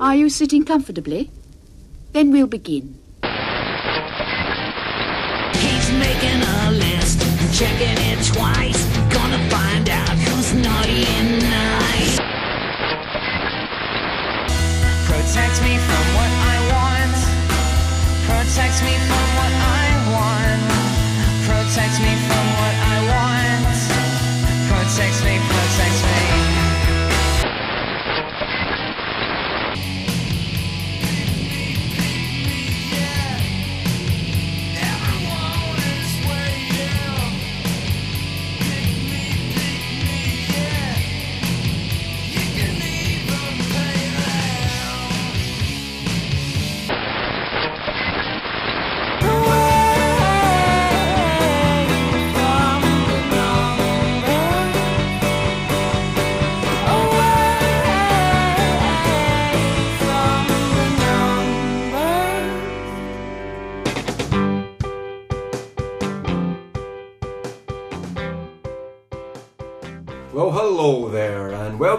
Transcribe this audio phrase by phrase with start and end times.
[0.00, 1.30] Are you sitting comfortably?
[2.12, 2.98] Then we'll begin.
[5.54, 7.20] He's making a list,
[7.56, 8.82] checking it twice.
[9.14, 12.18] Gonna find out who's naughty and nice.
[15.06, 17.16] Protect me from what I want.
[18.26, 19.33] Protect me from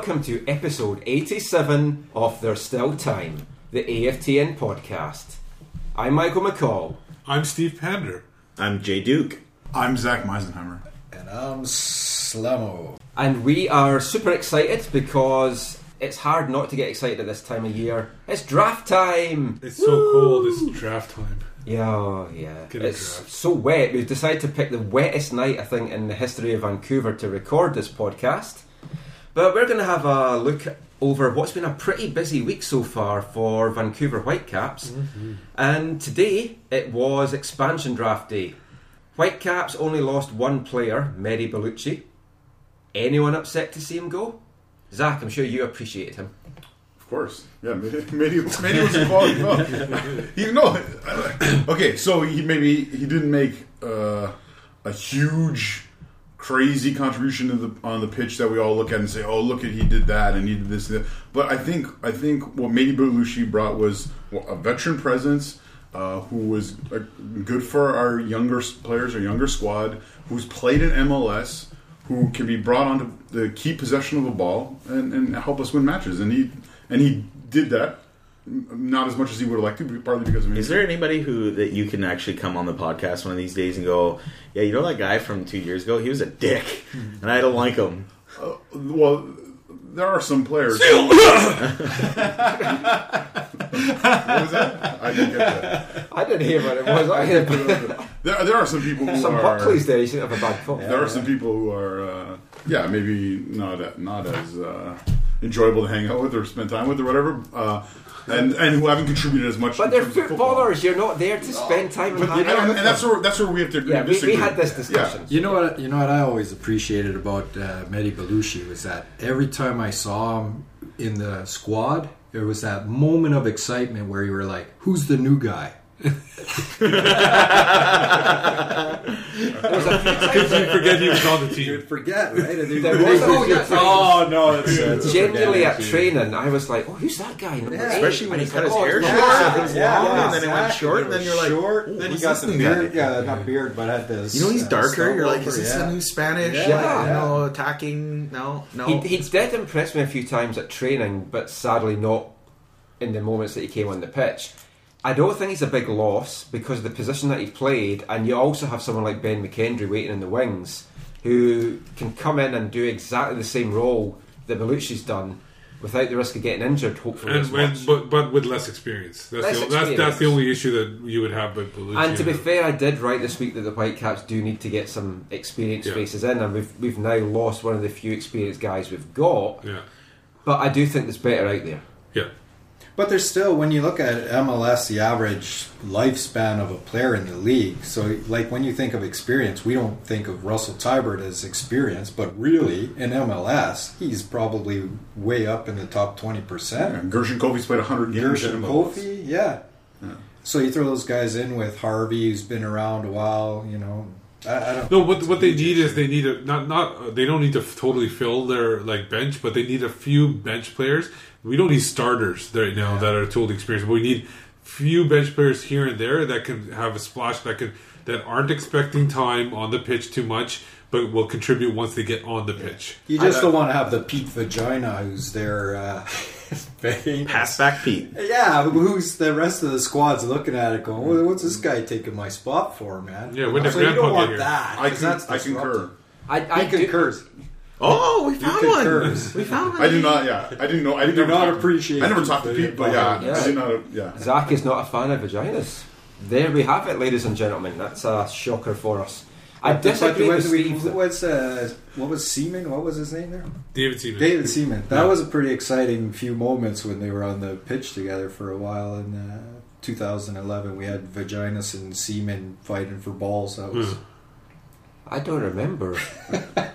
[0.06, 5.38] welcome to episode 87 of There's Still Time, the AFTN podcast.
[5.96, 6.98] I'm Michael McCall.
[7.26, 8.24] I'm Steve Pander.
[8.60, 9.40] I'm Jay Duke.
[9.74, 10.82] I'm Zach Meisenheimer.
[11.12, 13.00] And I'm Slamo.
[13.18, 17.66] And we are super excited because it's hard not to get excited at this time
[17.66, 18.12] of year.
[18.28, 19.60] It's draft time!
[19.64, 20.46] It's so cold.
[20.46, 21.40] It's draft time.
[21.66, 22.68] Yeah, oh, yeah.
[22.70, 23.00] Get It's
[23.34, 23.92] so wet.
[23.92, 27.28] We've decided to pick the wettest night, I think, in the history of Vancouver to
[27.28, 28.65] record this podcast.
[29.36, 30.66] But we're going to have a look
[31.02, 34.94] over what's been a pretty busy week so far for Vancouver Whitecaps.
[35.56, 38.56] And today it was expansion draft day.
[39.18, 42.04] Whitecaps only lost one player, Mehdi Ballouchy.
[42.96, 44.40] Anyone upset to see him go?
[44.94, 46.30] Zach, I'm sure you appreciated him.
[46.98, 47.46] Of course.
[47.62, 49.38] Yeah, maybe, maybe, maybe was involved.
[49.38, 50.28] No.
[50.38, 50.82] You know,
[51.68, 54.32] okay, so he maybe he didn't make uh,
[54.86, 55.85] a huge,
[56.46, 59.64] crazy contribution the, on the pitch that we all look at and say, "Oh, look
[59.64, 60.92] at he did that and he did this."
[61.34, 65.60] But I think I think what Mehdi Ballouchy brought was a veteran presence.
[65.94, 67.00] Uh, who was uh,
[67.46, 71.68] good for our younger players, our younger squad, who's played in MLS,
[72.10, 75.58] who can be brought on to the key possession of the ball and, and help
[75.58, 76.20] us win matches.
[76.20, 76.52] And he
[76.90, 78.00] and he did that.
[78.48, 80.60] M- Not as much as he would have liked to, partly because of me.
[80.60, 83.54] Is there anybody who that you can actually come on the podcast one of these
[83.56, 84.20] days and go,
[84.54, 85.98] yeah, you know that guy from two years ago?
[85.98, 88.06] He was a dick, and I don't like him.
[88.40, 89.28] Uh, well,
[89.94, 90.80] there are some players.
[90.80, 91.08] what
[94.42, 95.00] was that?
[95.02, 96.08] I didn't get that.
[96.12, 97.10] I didn't hear what it was.
[97.10, 97.48] I heard
[98.24, 99.42] There, there are some people who some are.
[99.60, 99.98] Buckleys there.
[99.98, 100.80] You shouldn't have a bad foot.
[100.82, 104.98] There are some people who are, uh, yeah, maybe not not as uh,
[105.42, 107.86] enjoyable to hang out with or spend time with or whatever, uh,
[108.28, 109.78] and and who haven't contributed as much.
[109.78, 110.84] But in they're terms of footballers.
[110.84, 113.52] You're not there to spend time and But, hang and, and that's where that's where
[113.52, 113.82] we have to.
[113.82, 114.78] Yeah, we, we had this Yeah.
[114.78, 115.26] discussion.
[115.30, 115.80] You know what?
[115.80, 119.90] You know what I always appreciated about uh, Mehdi Ballouchy was that every time I
[119.92, 120.66] saw him
[120.98, 125.18] in the squad, there was that moment of excitement where you were like, "Who's the
[125.18, 126.12] new guy?" There
[129.72, 131.66] was a few Because you forget he was on the team.
[131.68, 132.56] You'd Forget right?
[132.82, 136.94] There was a few oh no, that's, that's Generally at training, I was like, "Oh,
[136.94, 137.82] who's that guy?" Number eight.
[137.82, 140.18] Especially when he cut like, his "Oh, hair short, Mark." so it was Yeah, long,
[140.18, 141.86] yeah, and then it went short, and then you're like, short.
[141.88, 142.94] "Oh, then he got this the beard.
[142.94, 144.36] guy?" Yeah, not beard, but had this.
[144.36, 145.14] You know, he's uh, darker.
[145.16, 146.54] You're like, stubble is this over, the new Spanish?
[146.56, 147.14] Yeah, Yeah, yeah.
[147.14, 148.32] no attacking.
[148.32, 148.86] No, no.
[148.88, 152.28] He, he did impress me a few times at training, but sadly not
[153.00, 154.52] in the moments that he came on the pitch.
[155.06, 158.28] I don't think he's a big loss because of the position that he played, and
[158.28, 160.88] you also have someone like Ben McKendry waiting in the wings
[161.24, 164.18] who can come in and do exactly the same role
[164.48, 165.40] that Ballouchy's done
[165.82, 167.38] without the risk of getting injured, hopefully.
[167.40, 169.30] And, and but but with less experience.
[169.30, 172.04] That's Less the, that's that's the only issue that you would have with Ballouchy.
[172.04, 174.70] And to be fair, I did write this week that the Whitecaps do need to
[174.70, 175.94] get some experienced Yeah.
[175.96, 179.64] faces in, and we've we've now lost one of the few experienced guys we've got.
[179.64, 179.82] yeah,
[180.46, 181.82] But I do think there's better out there.
[182.14, 182.30] yeah.
[182.96, 187.28] But there's still, when you look at MLS, the average lifespan of a player in
[187.28, 187.84] the league.
[187.84, 192.10] So, like when you think of experience, we don't think of Russell Teibert as experience,
[192.10, 197.10] but really in MLS, he's probably way up in the top twenty Yeah, percent.
[197.10, 198.24] Gershon Koffie's played 100 games.
[198.42, 198.62] Gershon.
[198.62, 199.60] Koffie, yeah.
[200.44, 203.66] So you throw those guys in with Harvey, who's been around a while.
[203.70, 204.08] You know,
[204.48, 204.92] I, I don't.
[204.92, 207.54] No, what what they need is they need a not not uh, they don't need
[207.54, 211.10] to f- totally fill their like bench, but they need a few bench players.
[211.44, 214.28] We don't need starters right now that are totally experienced, but we need
[214.64, 217.74] few bench players here and there that can have a splash that can
[218.06, 220.62] that aren't expecting time on the pitch too much,
[220.92, 222.98] but will contribute once they get on the pitch.
[223.08, 226.08] You just don't want to have the Pete Vagenas who's there uh,
[226.54, 227.32] famous.
[227.32, 228.10] Pass back Pete.
[228.18, 231.82] Yeah, who's the rest of the squad's looking at it going, well, what's this guy
[231.82, 233.36] taking my spot for, man?
[233.36, 234.38] Yeah, when did so you Grandpa don't get want here?
[234.40, 234.76] that.
[234.80, 235.90] I, 'cause con- that's I concur.
[236.30, 237.24] I, I He concurs.
[237.82, 239.12] Oh, we found one.
[239.36, 239.82] We found one.
[239.82, 240.24] I did not.
[240.26, 240.96] Yeah, I didn't know.
[240.96, 243.36] I didn't Do not talk- appreciate I never talked to but- Pete, but yeah, Yeah.
[243.38, 243.92] I did not.
[243.92, 245.84] Yeah, Zach is not a fan of vaginas.
[246.30, 247.78] There we have it, ladies and gentlemen.
[247.78, 249.26] That's a shocker for us.
[249.66, 250.84] I But disagree with Steve.
[250.84, 252.70] that- What's uh, what was Seaman?
[252.70, 253.46] What was his name there?
[253.74, 254.20] David Seaman.
[254.20, 254.84] David Seaman.
[254.90, 255.08] That Yeah.
[255.08, 258.58] was a pretty exciting few moments when they were on the pitch together for a
[258.58, 259.42] while in uh,
[259.82, 260.76] 2011.
[260.76, 263.58] We had Vaginas and Seaman fighting for balls.
[263.58, 263.94] That was.
[263.94, 264.04] Hmm.
[265.08, 265.98] I don't remember.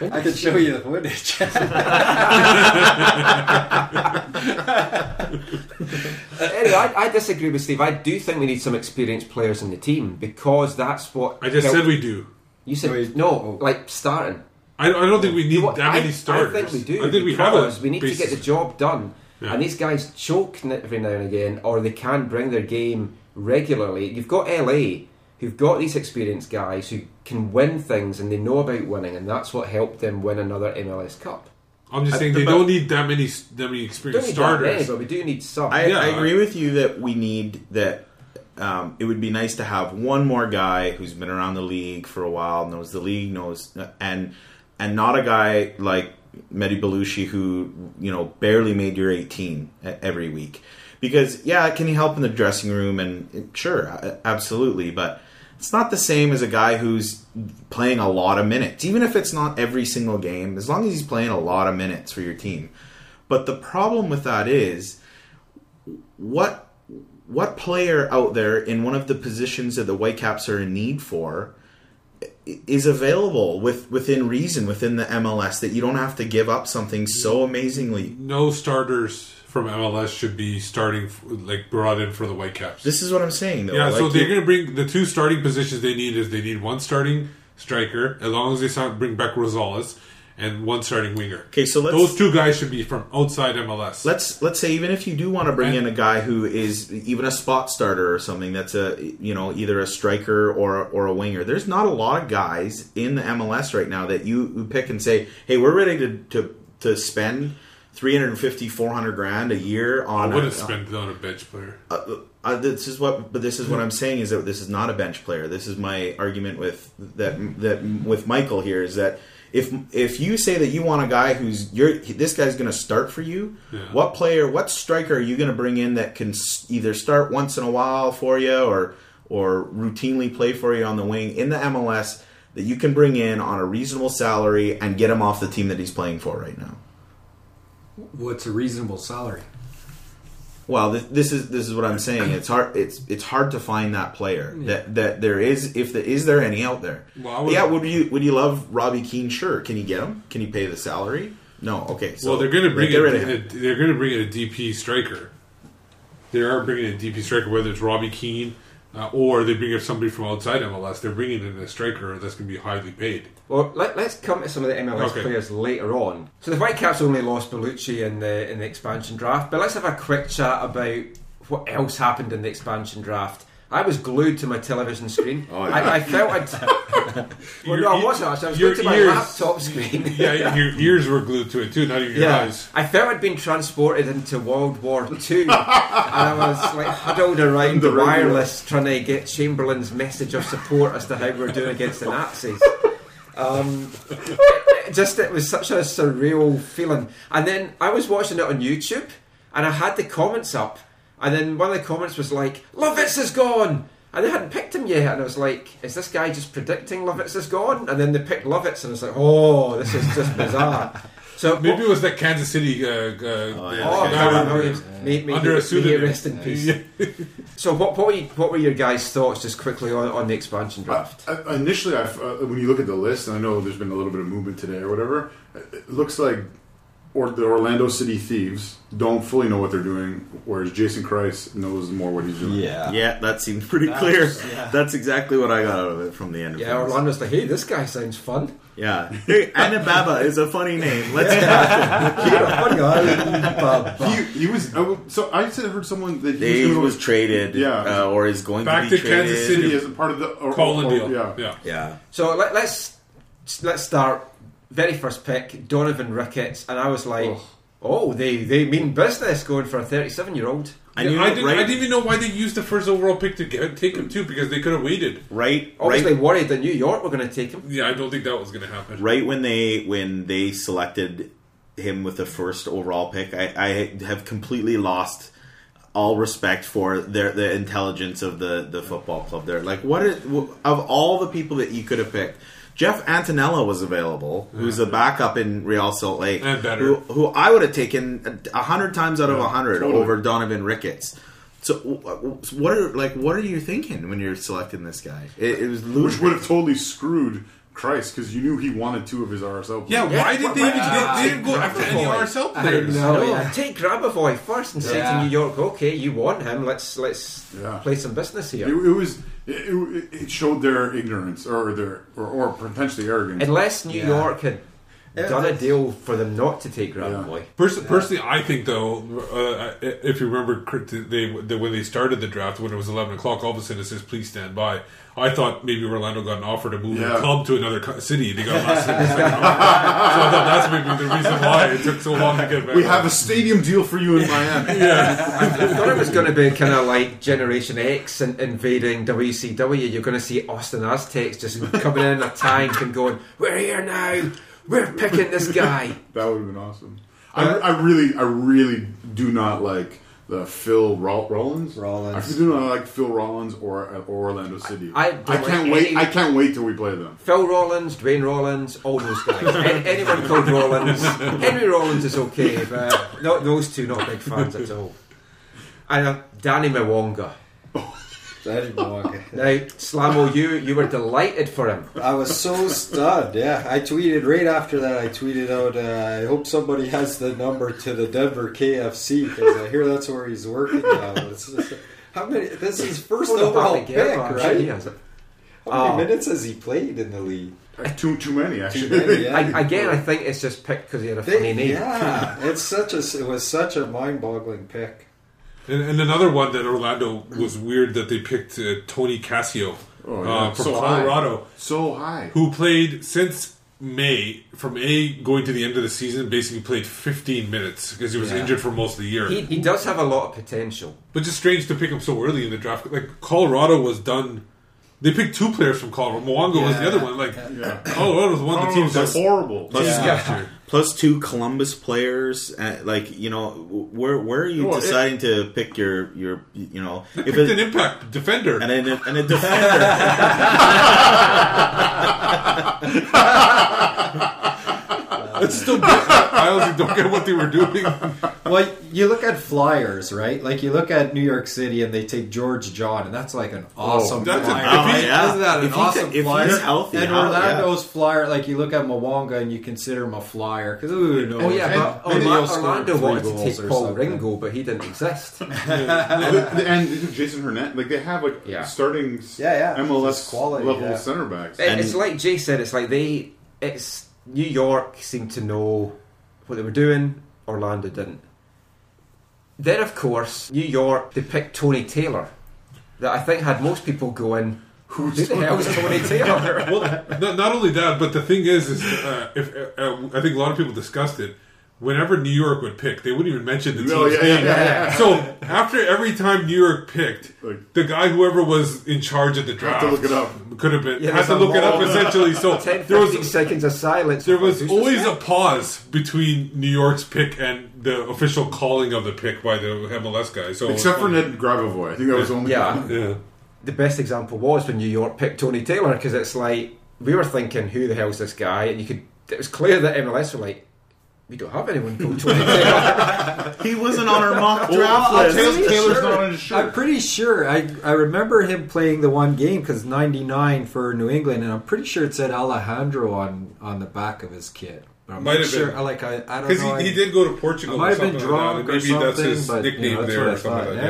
[0.00, 1.40] I could show you the footage.
[6.40, 7.80] anyway, I, I disagree with Steve.
[7.80, 11.38] I do think we need some experienced players in the team because that's what.
[11.42, 12.26] I just helped- said we do.
[12.64, 13.58] You said oh, Wait, no, oh.
[13.60, 14.42] like starting.
[14.78, 16.54] I, I don't think we need What- that many I, starters.
[16.54, 17.06] I think we do.
[17.06, 19.14] I think we have a we need to get the job done.
[19.40, 19.52] Yeah.
[19.52, 24.10] And these guys choke every now and again, or they can't bring their game regularly.
[24.10, 25.04] You've got LA,
[25.40, 29.28] who've got these experienced guys who can win things and they know about winning, and
[29.28, 31.50] that's what helped them win another MLS Cup.
[31.92, 34.60] I'm just I- saying they but- don't need that many that many experienced need that
[34.60, 34.86] many, starters.
[34.88, 35.72] but we do need some.
[35.72, 36.00] I, Yeah.
[36.00, 38.06] I agree with you that we need that.
[38.58, 42.06] Um, it would be nice to have one more guy who's been around the league
[42.06, 44.32] for a while, knows the league, knows, and
[44.78, 46.12] and not a guy like
[46.54, 50.62] Mehdi Ballouchy who you know barely made your 18 e- every week.
[51.00, 52.98] Because yeah, can he help in the dressing room?
[52.98, 55.20] And sure, absolutely, but
[55.58, 57.24] it's not the same as a guy who's
[57.70, 60.56] playing a lot of minutes, even if it's not every single game.
[60.56, 62.70] As long as he's playing a lot of minutes for your team.
[63.28, 65.00] But the problem with that is
[66.16, 66.62] what
[67.26, 71.02] what player out there in one of the positions that the Whitecaps are in need
[71.02, 71.54] for
[72.44, 76.66] is available with within reason within the MLS that you don't have to give up
[76.66, 78.14] something so amazingly.
[78.18, 82.82] No starters from MLS should be starting like brought in for the Whitecaps.
[82.82, 83.74] This is what I'm saying though.
[83.74, 86.60] yeah, so they're going to bring the two starting positions they need is they need
[86.60, 89.98] one starting striker, as long as they sound, bring back Rosales,
[90.36, 91.44] and one starting winger.
[91.48, 94.04] Okay, so let's Those two guys should be from outside MLS.
[94.04, 96.92] let's let's say even if you do want to bring in a guy who is
[96.92, 101.06] even a spot starter or something that's a you know either a striker or or
[101.06, 104.52] a winger there's not a lot of guys in the MLS right now that you,
[104.54, 107.54] you pick and say hey we're ready to to, to spend
[107.96, 111.78] 350 400 grand a year I on wouldn't a, spend it on a bench player.
[111.90, 114.68] uh, uh, this is what but this is what I'm saying is that this is
[114.68, 118.94] not a bench player this is my argument with that that with Michael here is
[118.96, 119.18] that
[119.52, 122.76] if if you say that you want a guy who's you're this guy's going to
[122.76, 123.80] start for you Yeah.
[123.92, 126.34] what player what striker are you going to bring in that can
[126.68, 128.94] either start once in a while for you or
[129.28, 132.22] or routinely play for you on the wing in the MLS
[132.54, 135.68] that you can bring in on a reasonable salary and get him off the team
[135.68, 136.76] that he's playing for right now
[137.96, 139.42] What's a reasonable salary?
[140.68, 142.30] Well, this, this is this is what I'm saying.
[142.32, 142.76] It's hard.
[142.76, 145.76] It's it's hard to find that player that that there is.
[145.76, 147.06] If there is there any out there?
[147.20, 147.64] Well, would- yeah.
[147.64, 149.28] Would you would you love Robbie Keane?
[149.28, 149.60] Sure.
[149.60, 150.24] Can you get him?
[150.28, 151.34] Can you pay the salary?
[151.62, 151.86] No.
[151.90, 152.16] Okay.
[152.16, 154.28] So well, they're going to bring get rid in, a, they're going to bring in
[154.28, 155.30] a DP striker.
[156.32, 158.56] They are bringing in a DP striker, whether it's Robbie Keane
[158.96, 161.00] uh, or they bring in somebody from outside MLS.
[161.00, 163.28] They're bringing in a striker that's going to be highly paid.
[163.48, 165.22] Well, let, us come to some of the MLS Okay.
[165.22, 166.30] players later on.
[166.40, 169.84] So the Whitecaps only lost Ballouchy in the in the expansion draft, but let's have
[169.84, 171.04] a quick chat about
[171.48, 173.44] what else happened in the expansion draft.
[173.68, 175.48] I was glued to my television screen.
[175.50, 175.74] Oh, yeah.
[175.74, 176.48] I, I felt I'd.
[177.66, 178.30] well, no, I wasn't.
[178.30, 178.46] actually.
[178.46, 180.04] I was glued to my ears- laptop screen.
[180.16, 182.68] Yeah, your ears were glued to it too, not even your Yeah, eyes.
[182.74, 187.80] I felt I'd been transported into World War Two, and I was like huddled around
[187.80, 191.70] the The wireless, trying to get Chamberlain's message of support as to how we're doing
[191.74, 192.62] against the Nazis.
[193.36, 194.38] Um, it-
[194.88, 198.60] it just it was such a surreal feeling, and then I was watching it on
[198.60, 199.08] YouTube,
[199.52, 200.78] and I had the comments up,
[201.20, 204.74] and then one of the comments was like, "Lovitz is gone." And they hadn't picked
[204.74, 208.00] him yet, and I was like, "Is this guy just predicting Lovitz is gone?" And
[208.00, 210.92] then they picked Lovitz, and I was like, "Oh, this is just bizarre."
[211.36, 213.20] So Maybe it was that Kansas City uh, uh, yeah.
[213.84, 214.14] Oh, Okay.
[214.14, 214.82] Karen Williams.
[215.02, 216.02] May, may, Under a he, pseudonym.
[216.02, 216.70] rest in peace.
[217.56, 220.34] So, what, what, were you, what were your guys' thoughts, just quickly, on, on the
[220.34, 221.26] expansion draft?
[221.28, 223.76] I, I, initially, I, uh, when you look at the list, and I know there's
[223.78, 226.38] been a little bit of movement today or whatever, it looks like
[227.16, 231.90] or the Orlando City Thieves don't fully know what they're doing, whereas Jason Kreis knows
[231.90, 232.54] more what he's doing.
[232.60, 232.90] Yeah.
[232.92, 234.20] Yeah, that seems pretty That clear.
[234.20, 234.68] was- yeah.
[234.70, 236.54] That's exactly what I got out of it from the end.
[236.54, 236.92] Of yeah, things.
[236.92, 238.56] Orlando's like, hey, this guy sounds fun.
[238.76, 241.14] Yeah, hey, Anibaba is a funny name.
[241.14, 242.28] Let's draft
[243.98, 244.08] him.
[244.34, 244.70] He, he was
[245.08, 248.02] so I said I heard someone that he Dave was, gonna- was traded, Yeah.
[248.02, 249.46] uh, or is going Back to be to Kansas traded.
[249.46, 249.62] City.
[249.62, 251.10] City as a part of the or, Colin deal.
[251.10, 251.34] Yeah.
[251.38, 251.54] yeah.
[251.64, 252.96] Yeah, So, let, let's
[253.62, 254.28] let's start.
[254.70, 257.36] Very first pick, Donovan Ricketts, and I was like,
[257.82, 260.72] Oh, they, they mean business going for a 37 year old.
[260.96, 261.44] And you I didn't.
[261.44, 263.74] right, I didn't even know why they used the first overall pick to get, uh,
[263.74, 265.22] take him too, because they could have waited.
[265.30, 267.62] right, Obviously right, worried that New York were going to take him.
[267.68, 269.00] Yeah, I don't think that was going to happen.
[269.02, 271.30] right when they when they selected
[271.76, 275.30] him with the first overall pick, I, I have completely lost
[275.92, 279.44] all respect for their the intelligence of the the football club.
[279.44, 282.40] There, like what is, of all the people that you could have picked.
[282.76, 286.84] Jeff Attinella was available, who's a backup in Real Salt Lake, And better.
[286.84, 290.00] Who, who I would have taken a hundred times out of a hundred totally.
[290.02, 291.18] over Donovan Ricketts.
[291.62, 293.14] So, what are like?
[293.14, 295.28] What are you thinking when you're selecting this guy?
[295.38, 299.22] It, it was Which would have totally screwed Kreis because you knew he wanted two
[299.24, 299.86] of his RSL.
[299.86, 299.90] Players.
[299.90, 300.22] Yeah, players.
[300.22, 300.78] why did they even?
[300.78, 302.22] They, they didn't go after any Grabavoy.
[302.26, 302.94] RSL players.
[302.96, 303.50] No, yeah.
[303.52, 307.78] take Grabavoy first and say to New York, okay, you want him, let's let's Yeah.
[307.78, 308.86] play some business It, here.
[308.86, 309.18] it was.
[309.46, 309.68] It,
[310.12, 313.44] it, it showed their ignorance or their or, or potentially arrogance.
[313.44, 314.08] Unless New Yeah.
[314.08, 314.60] York had
[315.16, 317.44] Yeah, done a deal for them not to take Grabavoy.
[317.56, 318.98] Pers- Personally, I think though,
[319.32, 323.14] uh, if you remember, they, they when they started the draft when it was eleven
[323.14, 324.82] o'clock, all of a sudden it says "Please stand by."
[325.18, 327.14] I thought maybe Orlando got an offer to move Yeah.
[327.14, 328.34] the club to another city.
[328.34, 329.40] They got last second, second offer.
[329.40, 332.76] so I thought that's maybe the reason why it took so long to get back.
[332.76, 334.78] we have a stadium deal for you in Miami.
[334.78, 339.06] yeah, I thought it was going to be kind of like Generation X in- invading
[339.06, 339.90] WCW.
[339.90, 343.82] You're going to see Austin Aztecs just coming in a tank and going, "We're here
[343.82, 344.32] now.
[344.68, 346.98] We're picking this guy." That would have been awesome.
[347.34, 351.76] I, I really, I really do not like the Phil Roll- Rollins.
[351.76, 352.34] Rollins.
[352.34, 354.90] I do not like Phil Rawlins or, or Orlando City.
[354.94, 355.86] I don't can't like wait.
[355.88, 357.16] any- I can't wait till we play them.
[357.18, 359.42] Phil Rawlins, Dwayne Rollins, all those guys.
[359.42, 361.02] A- anyone called Rollins.
[361.04, 364.94] Henry Rollins is okay, but no, those two not big fans at all.
[365.88, 367.32] And uh, Danny Mwanga.
[368.46, 369.20] Danny Mwanga.
[369.32, 369.44] Now,
[369.76, 371.84] Slamo, you you were delighted for him.
[372.00, 373.34] I was so stunned.
[373.34, 374.98] Yeah, I tweeted right after that.
[374.98, 379.56] I tweeted out, uh, "I hope somebody has the number to the Denver KFC because
[379.56, 381.74] I hear that's where he's working now." It's just,
[382.14, 382.46] how many?
[382.46, 384.60] This is first Well, overall pick, Guerra, sure right?
[384.60, 384.94] he has it.
[385.68, 385.96] How many Oh.
[386.06, 387.52] minutes has he played in the league?
[387.96, 388.88] Too too many actually.
[388.88, 389.36] Too many, yeah.
[389.36, 391.70] I, again, I think it's just picked because he had a They- funny name.
[391.72, 395.05] yeah, it's such a it was such a mind-boggling pick.
[395.68, 399.74] And, and another one that Orlando was weird that they picked uh, Tony Cascio
[400.06, 400.30] Oh, yeah.
[400.30, 400.98] uh, from So high.
[401.00, 402.30] Colorado, so high.
[402.32, 406.28] who played since May from A going to the end of the season.
[406.28, 408.38] Basically, played 15 minutes because he was Yeah.
[408.38, 409.28] injured for most of the year.
[409.28, 410.96] He, he does have a lot of potential.
[411.12, 412.86] But just strange to pick him so early in the draft.
[412.90, 414.46] Like Colorado was done.
[415.02, 416.24] They picked two players from Colorado.
[416.24, 417.18] Mwanga was the other one.
[417.18, 417.80] Like Yeah.
[417.84, 419.64] Colorado was one of the teams Colorado's that horrible.
[419.68, 420.04] Plus, Yeah.
[420.06, 422.54] last plus two Columbus players.
[422.58, 423.50] Uh, like you know,
[423.92, 427.34] where where are you Well, it- deciding to pick your your you know They if
[427.34, 428.58] picked an impact defender.
[428.58, 429.66] and a, and a defender?
[435.42, 435.78] It's still.
[435.82, 437.84] I honestly don't get what they were doing.
[438.44, 440.42] Well, you look at Flyers, right?
[440.42, 443.52] Like you look at New York City, and they take George John, and that's like
[443.52, 444.64] an oh, awesome that's a- flyer.
[444.90, 445.28] if he- yeah.
[445.28, 446.46] Isn't that an If he awesome could- if flyer?
[446.48, 450.14] he's healthy, and how- Orlando's flyer, like you look at Mwanga, and you consider him
[450.14, 453.30] a flyer because ooh oh, no, Oh yeah, maybe but maybe Orla- Orlando wanted to
[453.44, 454.10] take Paul something.
[454.10, 455.38] Ringo, but he didn't exist.
[455.38, 458.64] The- the- and Jason Hernandez, like they have like Yeah.
[458.64, 459.82] starting Yeah, yeah.
[459.84, 460.96] MLS quality, level yeah.
[460.96, 461.58] center backs.
[461.58, 462.60] It- And- it's like Jay said.
[462.60, 463.30] It's like they.
[463.60, 465.96] It's New York seemed to know
[466.46, 467.22] what they were doing.
[467.46, 468.20] Orlando didn't.
[469.58, 472.28] Then, of course, New York they picked Tony Taylor.
[473.00, 474.62] That I think had most people going.
[474.88, 476.64] Who the hell is Tony Taylor?
[476.70, 476.82] well,
[477.20, 480.36] not, not only that, but the thing is, is uh, if uh, uh, I think
[480.36, 481.36] a lot of people discussed it.
[481.78, 484.34] Whenever New York would pick, they wouldn't even mention the oh, team's No, yeah, yeah,
[484.36, 484.44] name.
[484.46, 484.92] yeah, yeah.
[484.96, 489.46] So after every time New York picked, Like- the guy whoever was in charge of
[489.46, 490.56] the draft to look it up.
[490.56, 492.32] could have been Yeah, had to look it up essentially.
[492.32, 494.24] So 10, there was seconds of silence.
[494.24, 499.04] there was Who's always a pause between New York's pick and the official calling of
[499.04, 499.68] the pick by the
[500.00, 500.54] MLS guy.
[500.54, 502.52] So Except for Ned Grabavoy, I think that was only.
[502.52, 502.72] Yeah.
[502.72, 502.90] time.
[502.90, 503.14] yeah.
[503.64, 507.24] the best example was when New York picked Tony Taylor because it's like we were
[507.24, 508.64] thinking, who the hell's this guy?
[508.64, 509.02] And you could.
[509.28, 510.65] It was clear that MLS were like,
[511.28, 513.54] we don't have anyone called Tony Taylor.
[513.62, 515.36] he wasn't on our mock draft I'll list.
[515.36, 516.02] tell you- Taylor's Sure.
[516.02, 516.58] not on his shirt.
[516.66, 517.48] I'm pretty sure.
[517.48, 521.62] I I remember him playing the one game because '99 for New England, and I'm
[521.62, 524.84] pretty sure it said Alejandro on on the back of his kit.
[525.06, 525.66] But I'm Might have sure.
[525.68, 525.76] been.
[525.76, 526.74] I like I, I don't Because know.
[526.76, 527.76] he, he did go to Portugal.
[527.76, 529.70] I might have been something like that, drunk or Maybe something, that's his but, you
[529.70, 530.84] nickname know, that's there or something thought, like that.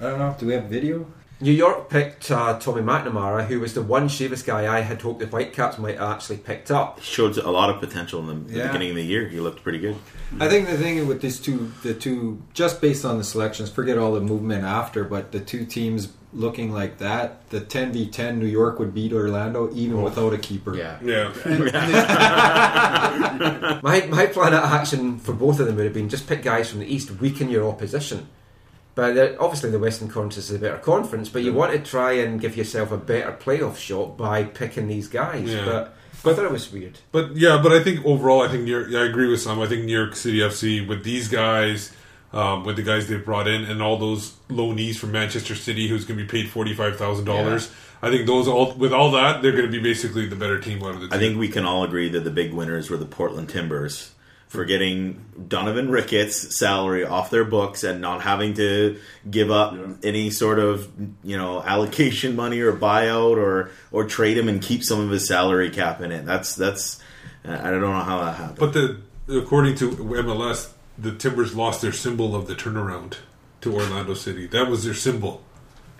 [0.00, 0.06] yeah.
[0.06, 0.36] I don't know.
[0.38, 1.06] Do we have video?
[1.40, 5.20] New York picked uh, Tommy McNamara, who was the one Chivas guy I had hoped
[5.20, 7.02] the Whitecaps might have actually picked up.
[7.02, 9.28] Showed a lot of potential in the, the beginning of the year.
[9.28, 9.96] He looked pretty good.
[10.38, 13.98] I think the thing with these two, the two, just based on the selections, forget
[13.98, 18.78] all the movement after, but the two teams looking like that, the 10v10 New York
[18.78, 20.76] would beat Orlando even without a keeper.
[20.76, 20.98] Yeah.
[21.02, 21.32] Yeah.
[23.82, 26.70] My, my plan of action for both of them would have been just pick guys
[26.70, 28.28] from the East, weaken your opposition.
[28.94, 32.12] But uh, obviously, the Western Conference is a better conference, but you want to try
[32.12, 35.52] and give yourself a better playoff shot by picking these guys.
[35.52, 35.64] Yeah.
[35.64, 36.98] But, but I thought it was weird.
[37.10, 39.60] But yeah, but I think overall, I think New York, I agree with some.
[39.60, 41.92] I think New York City FC with these guys,
[42.32, 46.04] um, with the guys they've brought in, and all those loanees from Manchester City, who's
[46.04, 47.70] going to be paid forty five thousand dollars.
[48.00, 50.82] I think those all with all that, they're going to be basically the better team
[50.82, 51.08] out of the.
[51.08, 51.14] Two.
[51.14, 54.13] I think we can all agree that the big winners were the Portland Timbers
[54.54, 58.98] for getting Donovan Ricketts' salary off their books and not having to
[59.30, 59.94] give up Yeah.
[60.02, 60.90] any sort of
[61.22, 65.26] you know allocation money or buyout or or trade him and keep some of his
[65.28, 66.24] salary cap in it.
[66.24, 67.00] That's that's
[67.44, 68.58] I don't know how that happened.
[68.58, 73.16] But the according to MLS, the Timbers lost their symbol of the turnaround
[73.62, 74.46] to Orlando City.
[74.46, 75.42] That was their symbol.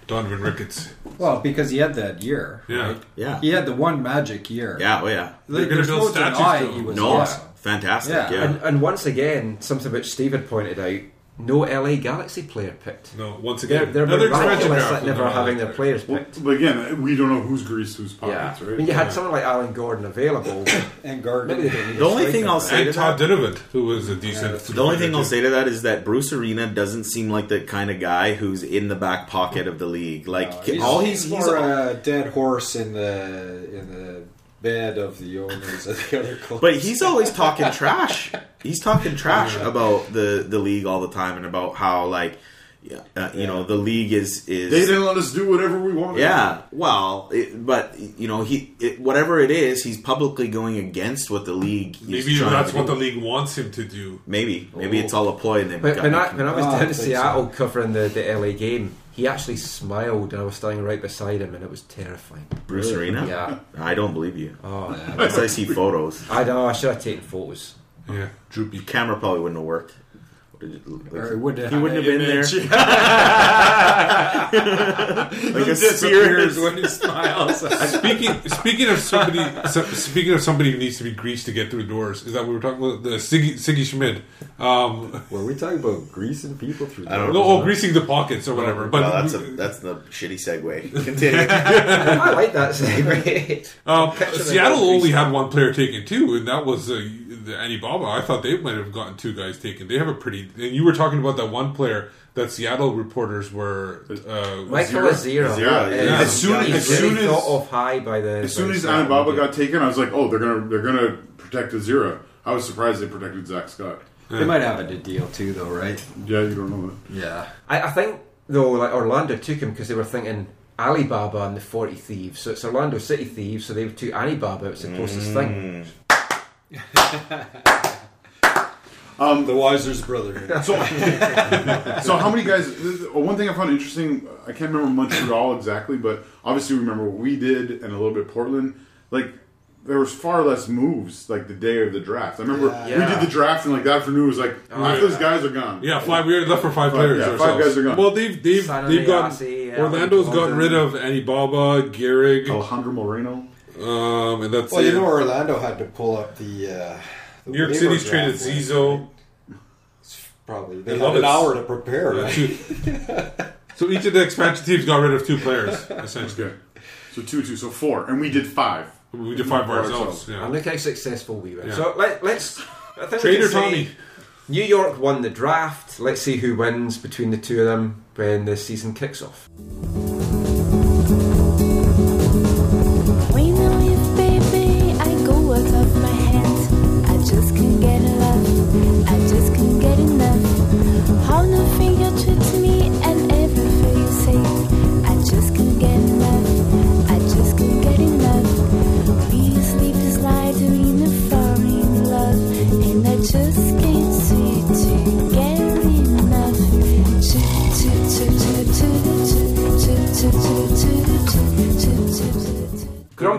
[0.07, 0.93] Donovan Ricketts.
[1.17, 2.63] Well, because he had that year.
[2.69, 2.89] Yeah.
[2.89, 3.03] right?
[3.17, 4.77] yeah, He had the one magic year.
[4.79, 5.33] yeah, oh yeah.
[5.49, 7.49] They're gonna build no statues denying to he was No, awesome.
[7.65, 8.15] Fantastic.
[8.15, 8.31] Yeah.
[8.31, 11.01] Yeah, And, and once again, something which Steve had pointed out,
[11.37, 13.19] no LA Galaxy player picked.
[13.19, 15.99] No, once They're, again, they're another miraculous at never another having their player.
[15.99, 16.45] players Well, picked.
[16.45, 18.79] but again, we don't know who's greased whose Yeah, pockets, I right?
[18.79, 20.65] mean, you had someone like Alan Gordon available.
[21.03, 21.55] And Maybe they Gardner.
[21.57, 24.09] don't need The only thing I'll but- say- And to Todd that- Dinovant, who was
[24.09, 24.59] a decent.
[24.61, 27.61] The only thing I'll say to that is that Bruce Arena doesn't seem like the
[27.63, 30.29] kind of guy who's in the back pocket of the league.
[30.29, 34.23] Like He's, all he's, he's, more all- a dead horse in the in the
[34.65, 36.61] bed of the owners of the other clubs.
[36.61, 38.33] but he's always talking trash.
[38.63, 42.39] He's talking trash about the the league all the time and about how like
[42.87, 45.93] yeah, uh, you know the league is is They didn't let us do whatever we
[45.95, 46.21] wanted.
[46.21, 51.31] yeah well it, but you know he it, whatever it is he's publicly going against
[51.31, 54.21] what the league Maybe trying that's to what the league wants him to do.
[54.27, 56.65] maybe maybe it's all a ploy and they've But got when I, when I was
[56.67, 57.57] Oh, I to Seattle so.
[57.57, 61.55] covering the, the LA game, he actually smiled and I was standing right beside him
[61.55, 62.47] and it was terrifying.
[62.67, 63.59] Bruce Arena Yeah.
[63.79, 67.23] I don't believe you Oh, unless I see photos I know, I should have taken
[67.23, 67.77] photos.
[68.09, 68.81] Yeah, droopy.
[68.81, 69.95] camera probably wouldn't have worked
[70.65, 71.13] like?
[71.13, 72.45] Or it would have he wouldn't have been there
[75.53, 77.61] like a disappears spirit when he smiles.
[77.95, 81.71] Speaking speaking of somebody so- speaking of somebody who needs to be greased to get
[81.71, 83.03] through doors, is that what we're talking about?
[83.03, 84.23] The Sigi, Sigi Schmid.
[84.59, 87.07] Um, Were we talking about greasing people through?
[87.09, 88.87] I don't no, oh, greasing the pockets or whatever.
[88.87, 90.93] But well, that's a that's the shitty segue.
[91.05, 91.47] Continue.
[91.49, 93.69] I like that segue.
[93.87, 96.95] um, Seattle only had one player taken too, and that was uh,
[97.45, 98.05] the Anibaba.
[98.05, 99.89] I thought they might have gotten two guys taken.
[99.89, 100.49] They have a pretty.
[100.57, 104.05] And you were talking about that one player that Seattle reporters were.
[104.11, 105.49] Uh, Michael Azira?
[105.55, 105.59] Azira.
[105.59, 106.21] Yeah, yeah.
[106.21, 108.31] As soon- he's as really soon as- thought of high by the.
[108.39, 111.19] As soon as Seattle Anibaba got taken, I was like, oh, they're gonna they're gonna
[111.37, 112.19] protect Azira.
[112.47, 114.01] I was surprised they protected Zach Scott.
[114.31, 116.03] They might have a deal too, though, right?
[116.27, 116.97] Yeah, you don't know that.
[117.15, 117.47] Yeah.
[117.69, 120.47] I, I think though, like Orlando took him because they were thinking
[120.79, 122.41] Alibaba and the Forty Thieves.
[122.41, 123.67] So it's Orlando City Thieves.
[123.67, 124.67] So they took Alibaba.
[124.71, 125.85] It's the closest thing.
[129.19, 130.35] Um, The Wiser's brother.
[130.65, 130.75] So,
[132.03, 132.67] so how many guys?
[133.13, 137.37] One thing I found interesting, I can't remember Montreal exactly, but obviously remember what we
[137.37, 138.75] did and a little bit Portland.
[139.11, 139.33] Like
[139.85, 142.41] there was far less moves like the day of the draft.
[142.41, 142.99] I remember Yeah.
[143.07, 145.83] we did the draft and like that afternoon was like half those guys are gone.
[145.83, 146.25] yeah, five.
[146.27, 147.19] We were left for five Five- players.
[147.19, 147.97] yeah, five guys are gone.
[147.97, 152.93] Well, they've they've Simon they've gotten Ayasi, Orlando's Alan gotten rid of Anibaba, Gehrig, Alejandro
[152.93, 153.47] Moreno.
[153.81, 154.87] um, and that's Well, it.
[154.87, 156.73] you know, Orlando had to pull up the.
[156.73, 157.01] Uh, the
[157.47, 159.09] New York City's traded Zizo.
[159.49, 159.59] right?
[160.47, 162.15] Probably they They had love an hour to prepare.
[162.15, 163.53] Uh, Right?
[163.77, 166.45] so each of the expansion teams got rid of two players, essentially.
[166.45, 166.55] Okay,
[167.13, 168.91] so two two, so four, and we did five.
[169.13, 170.29] We did five by Ourselves.
[170.29, 170.29] ourselves.
[170.29, 171.67] And look how successful we were.
[171.67, 171.75] Yeah.
[171.75, 172.61] So let, let's.
[173.01, 173.89] I think we Trader Tommy.
[174.49, 175.99] New York won the draft.
[176.01, 179.49] Let's see who wins between the two of them when the season kicks off.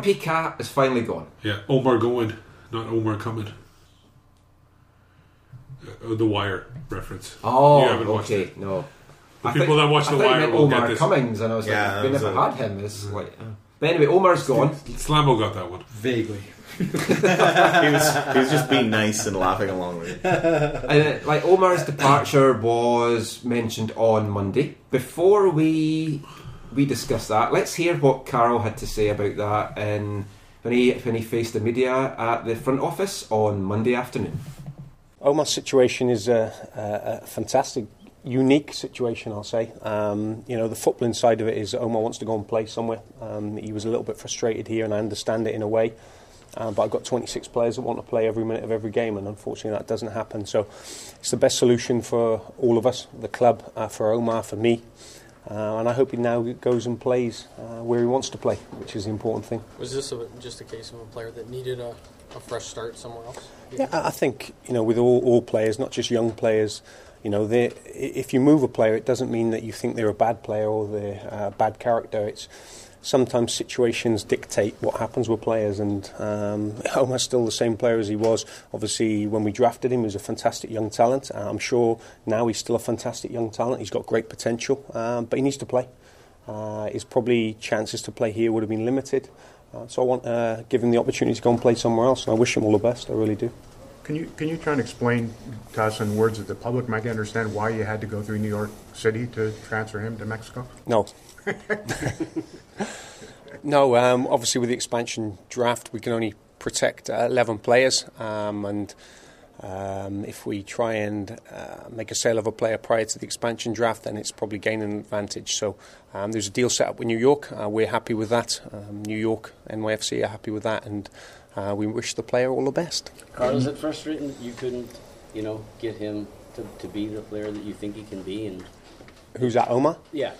[0.01, 1.27] Grumpy Cat is finally gone.
[1.43, 2.34] Yeah, Omar going,
[2.71, 3.47] not Omar coming.
[5.88, 7.36] Uh, the Wire reference.
[7.43, 8.86] Oh, You okay, no.
[9.43, 10.88] The I people think- that watch I The thought you Wire meant will get Omar
[10.89, 10.99] this.
[10.99, 12.79] Cummings, and I was Yeah, like, that we was never a- had him.
[12.84, 13.43] It's like, uh.
[13.79, 14.69] but anyway, Omar's gone.
[14.75, 15.84] Slammo got that one.
[15.89, 16.39] Vaguely.
[16.77, 16.93] he was
[18.34, 20.25] he was just being nice and laughing along with it.
[20.89, 26.21] And uh, like Omar's departure was mentioned on Monday before we
[26.75, 27.53] we discussed that.
[27.53, 30.25] Let's hear what Carl had to say about that in,
[30.61, 34.39] when he when he faced the media at the front office on Monday afternoon.
[35.21, 37.85] Omar's situation is a, a, a fantastic,
[38.23, 39.71] unique situation, I'll say.
[39.81, 42.67] Um, you know, the footballing side of it is Omar wants to go and play
[42.67, 42.99] somewhere.
[43.21, 45.93] Um, he was a little bit frustrated here, and I understand it in a way.
[46.57, 49.17] Um, but I've got 26 players that want to play every minute of every game,
[49.17, 50.45] and unfortunately that doesn't happen.
[50.45, 50.67] So
[51.19, 54.81] it's the best solution for all of us, the club, uh, for Omar, for me.
[55.49, 58.55] Uh, and I hope he now goes and plays uh, where he wants to play,
[58.79, 59.63] which is the important thing.
[59.77, 61.95] Was this a, just a case of a player that needed a,
[62.36, 63.47] a fresh start somewhere else?
[63.71, 66.81] Yeah, I I think you know with all, all players, not just young players.
[67.23, 70.13] You know, if you move a player, it doesn't mean that you think they're a
[70.13, 72.27] bad player or they're a bad character.
[72.27, 72.47] It's
[73.05, 78.07] sometimes situations dictate what happens with players, and um, Omar's still the same player as
[78.07, 78.45] he was.
[78.73, 81.29] Obviously, when we drafted him, he was a fantastic young talent.
[81.33, 83.79] Uh, I'm sure now he's still a fantastic young talent.
[83.79, 85.87] He's got great potential, um, but he needs to play.
[86.47, 89.29] Uh, his probably chances to play here would have been limited.
[89.73, 92.25] Uh, so I want uh, give him the opportunity to go and play somewhere else,
[92.25, 93.09] and I wish him all the best.
[93.09, 93.51] I really do.
[94.03, 95.33] Can you can you try and explain
[95.73, 98.37] to us in words that the public might understand why you had to go through
[98.37, 100.67] New York City to transfer him to Mexico?
[100.85, 101.07] No.
[103.63, 108.65] no, um, obviously with the expansion draft, we can only protect uh, 11 players, um,
[108.65, 108.93] and
[109.62, 113.25] um, if we try and uh, make a sale of a player prior to the
[113.25, 115.55] expansion draft, then it's probably gaining an advantage.
[115.55, 115.75] So
[116.13, 117.51] um, there's a deal set up with New York.
[117.51, 118.62] Uh, we're happy with that.
[118.71, 121.10] Um, New York, NYFC are happy with that, and
[121.55, 123.12] uh, we wish the player all the best.
[123.34, 124.99] Carl, is it frustrating that you couldn't,
[125.34, 128.47] you know, get him to, to be the player that you think he can be?
[128.47, 128.63] And
[129.39, 129.97] Who's that, Omar?
[130.12, 130.34] yeah,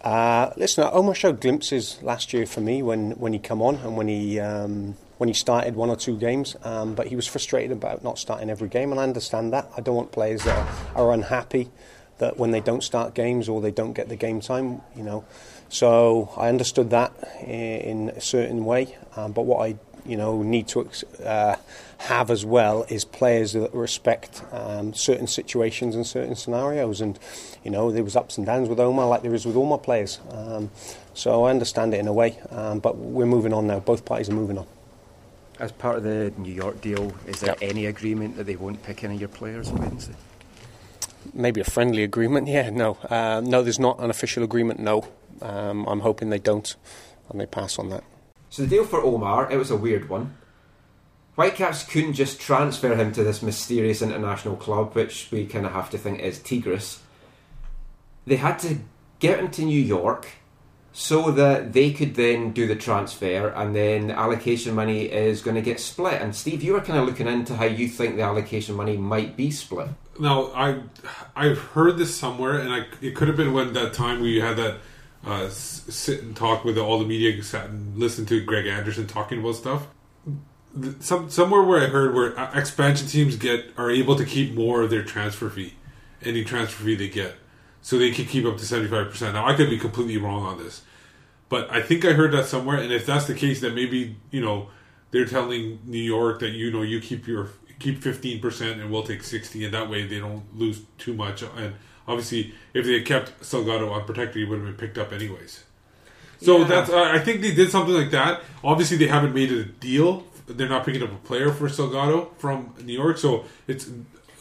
[0.00, 3.96] Uh, listen, Omar showed glimpses last year for me when, when he come on and
[3.96, 6.56] when he um, when he started one or two games.
[6.64, 9.68] Um, but he was frustrated about not starting every game, and I understand that.
[9.76, 10.56] I don't want players that
[10.96, 11.68] are, are unhappy
[12.18, 15.24] that when they don't start games or they don't get the game time, you know.
[15.68, 18.96] So I understood that i- in a certain way.
[19.16, 20.88] Um, but what I you know need to
[21.24, 21.56] uh,
[22.00, 27.02] have as well is players that respect um, certain situations and certain scenarios.
[27.02, 27.18] And
[27.62, 29.76] you know there was ups and downs with Omar, like there is with all my
[29.76, 30.18] players.
[30.30, 30.70] Um,
[31.12, 32.38] so I understand it in a way.
[32.50, 33.80] Um, but we're moving on now.
[33.80, 34.66] Both parties are moving on.
[35.58, 39.04] As part of the New York deal, is there any agreement that they won't pick
[39.04, 40.14] any of your players on Wednesday?
[41.34, 42.48] Maybe a friendly agreement.
[42.48, 43.62] Yeah, no, uh, no.
[43.62, 44.80] There's not an official agreement.
[44.80, 45.06] No,
[45.42, 46.74] um, I'm hoping they don't,
[47.28, 48.04] and they pass on that.
[48.48, 50.34] So the deal for Omar, it was a weird one.
[51.40, 55.88] Whitecaps couldn't just transfer him to this mysterious international club, which we kind of have
[55.88, 57.00] to think is Tigres.
[58.26, 58.80] They had to
[59.20, 60.28] get him to New York
[60.92, 65.54] so that they could then do the transfer, and then the allocation money is going
[65.54, 66.20] to get split.
[66.20, 69.34] And Steve, you were kind of looking into how you think the allocation money might
[69.34, 69.88] be split.
[70.18, 70.82] Now I
[71.34, 74.58] I've heard this somewhere, and I, it could have been when that time we had
[74.58, 74.76] that
[75.24, 79.40] uh, sit and talk with all the media, sat and listened to Greg Anderson talking
[79.40, 79.86] about stuff.
[81.00, 84.82] Some somewhere where I heard where uh, expansion teams get are able to keep more
[84.82, 85.74] of their transfer fee,
[86.22, 87.34] any transfer fee they get,
[87.82, 89.34] so they can keep up to seventy five percent.
[89.34, 90.82] Now I could be completely wrong on this,
[91.48, 92.78] but I think I heard that somewhere.
[92.78, 94.68] And if that's the case, then maybe you know
[95.10, 97.48] they're telling New York that you know you keep your
[97.80, 101.42] keep fifteen percent and we'll take sixty, and that way they don't lose too much.
[101.42, 101.74] And
[102.06, 105.64] obviously, if they had kept Salgado unprotected, he would have been picked up anyways.
[106.40, 106.64] So Yeah.
[106.64, 108.42] that's I I think they did something like that.
[108.62, 110.26] Obviously, they haven't made it a deal.
[110.56, 113.88] They're not picking up a player for Salgado from New York, so it's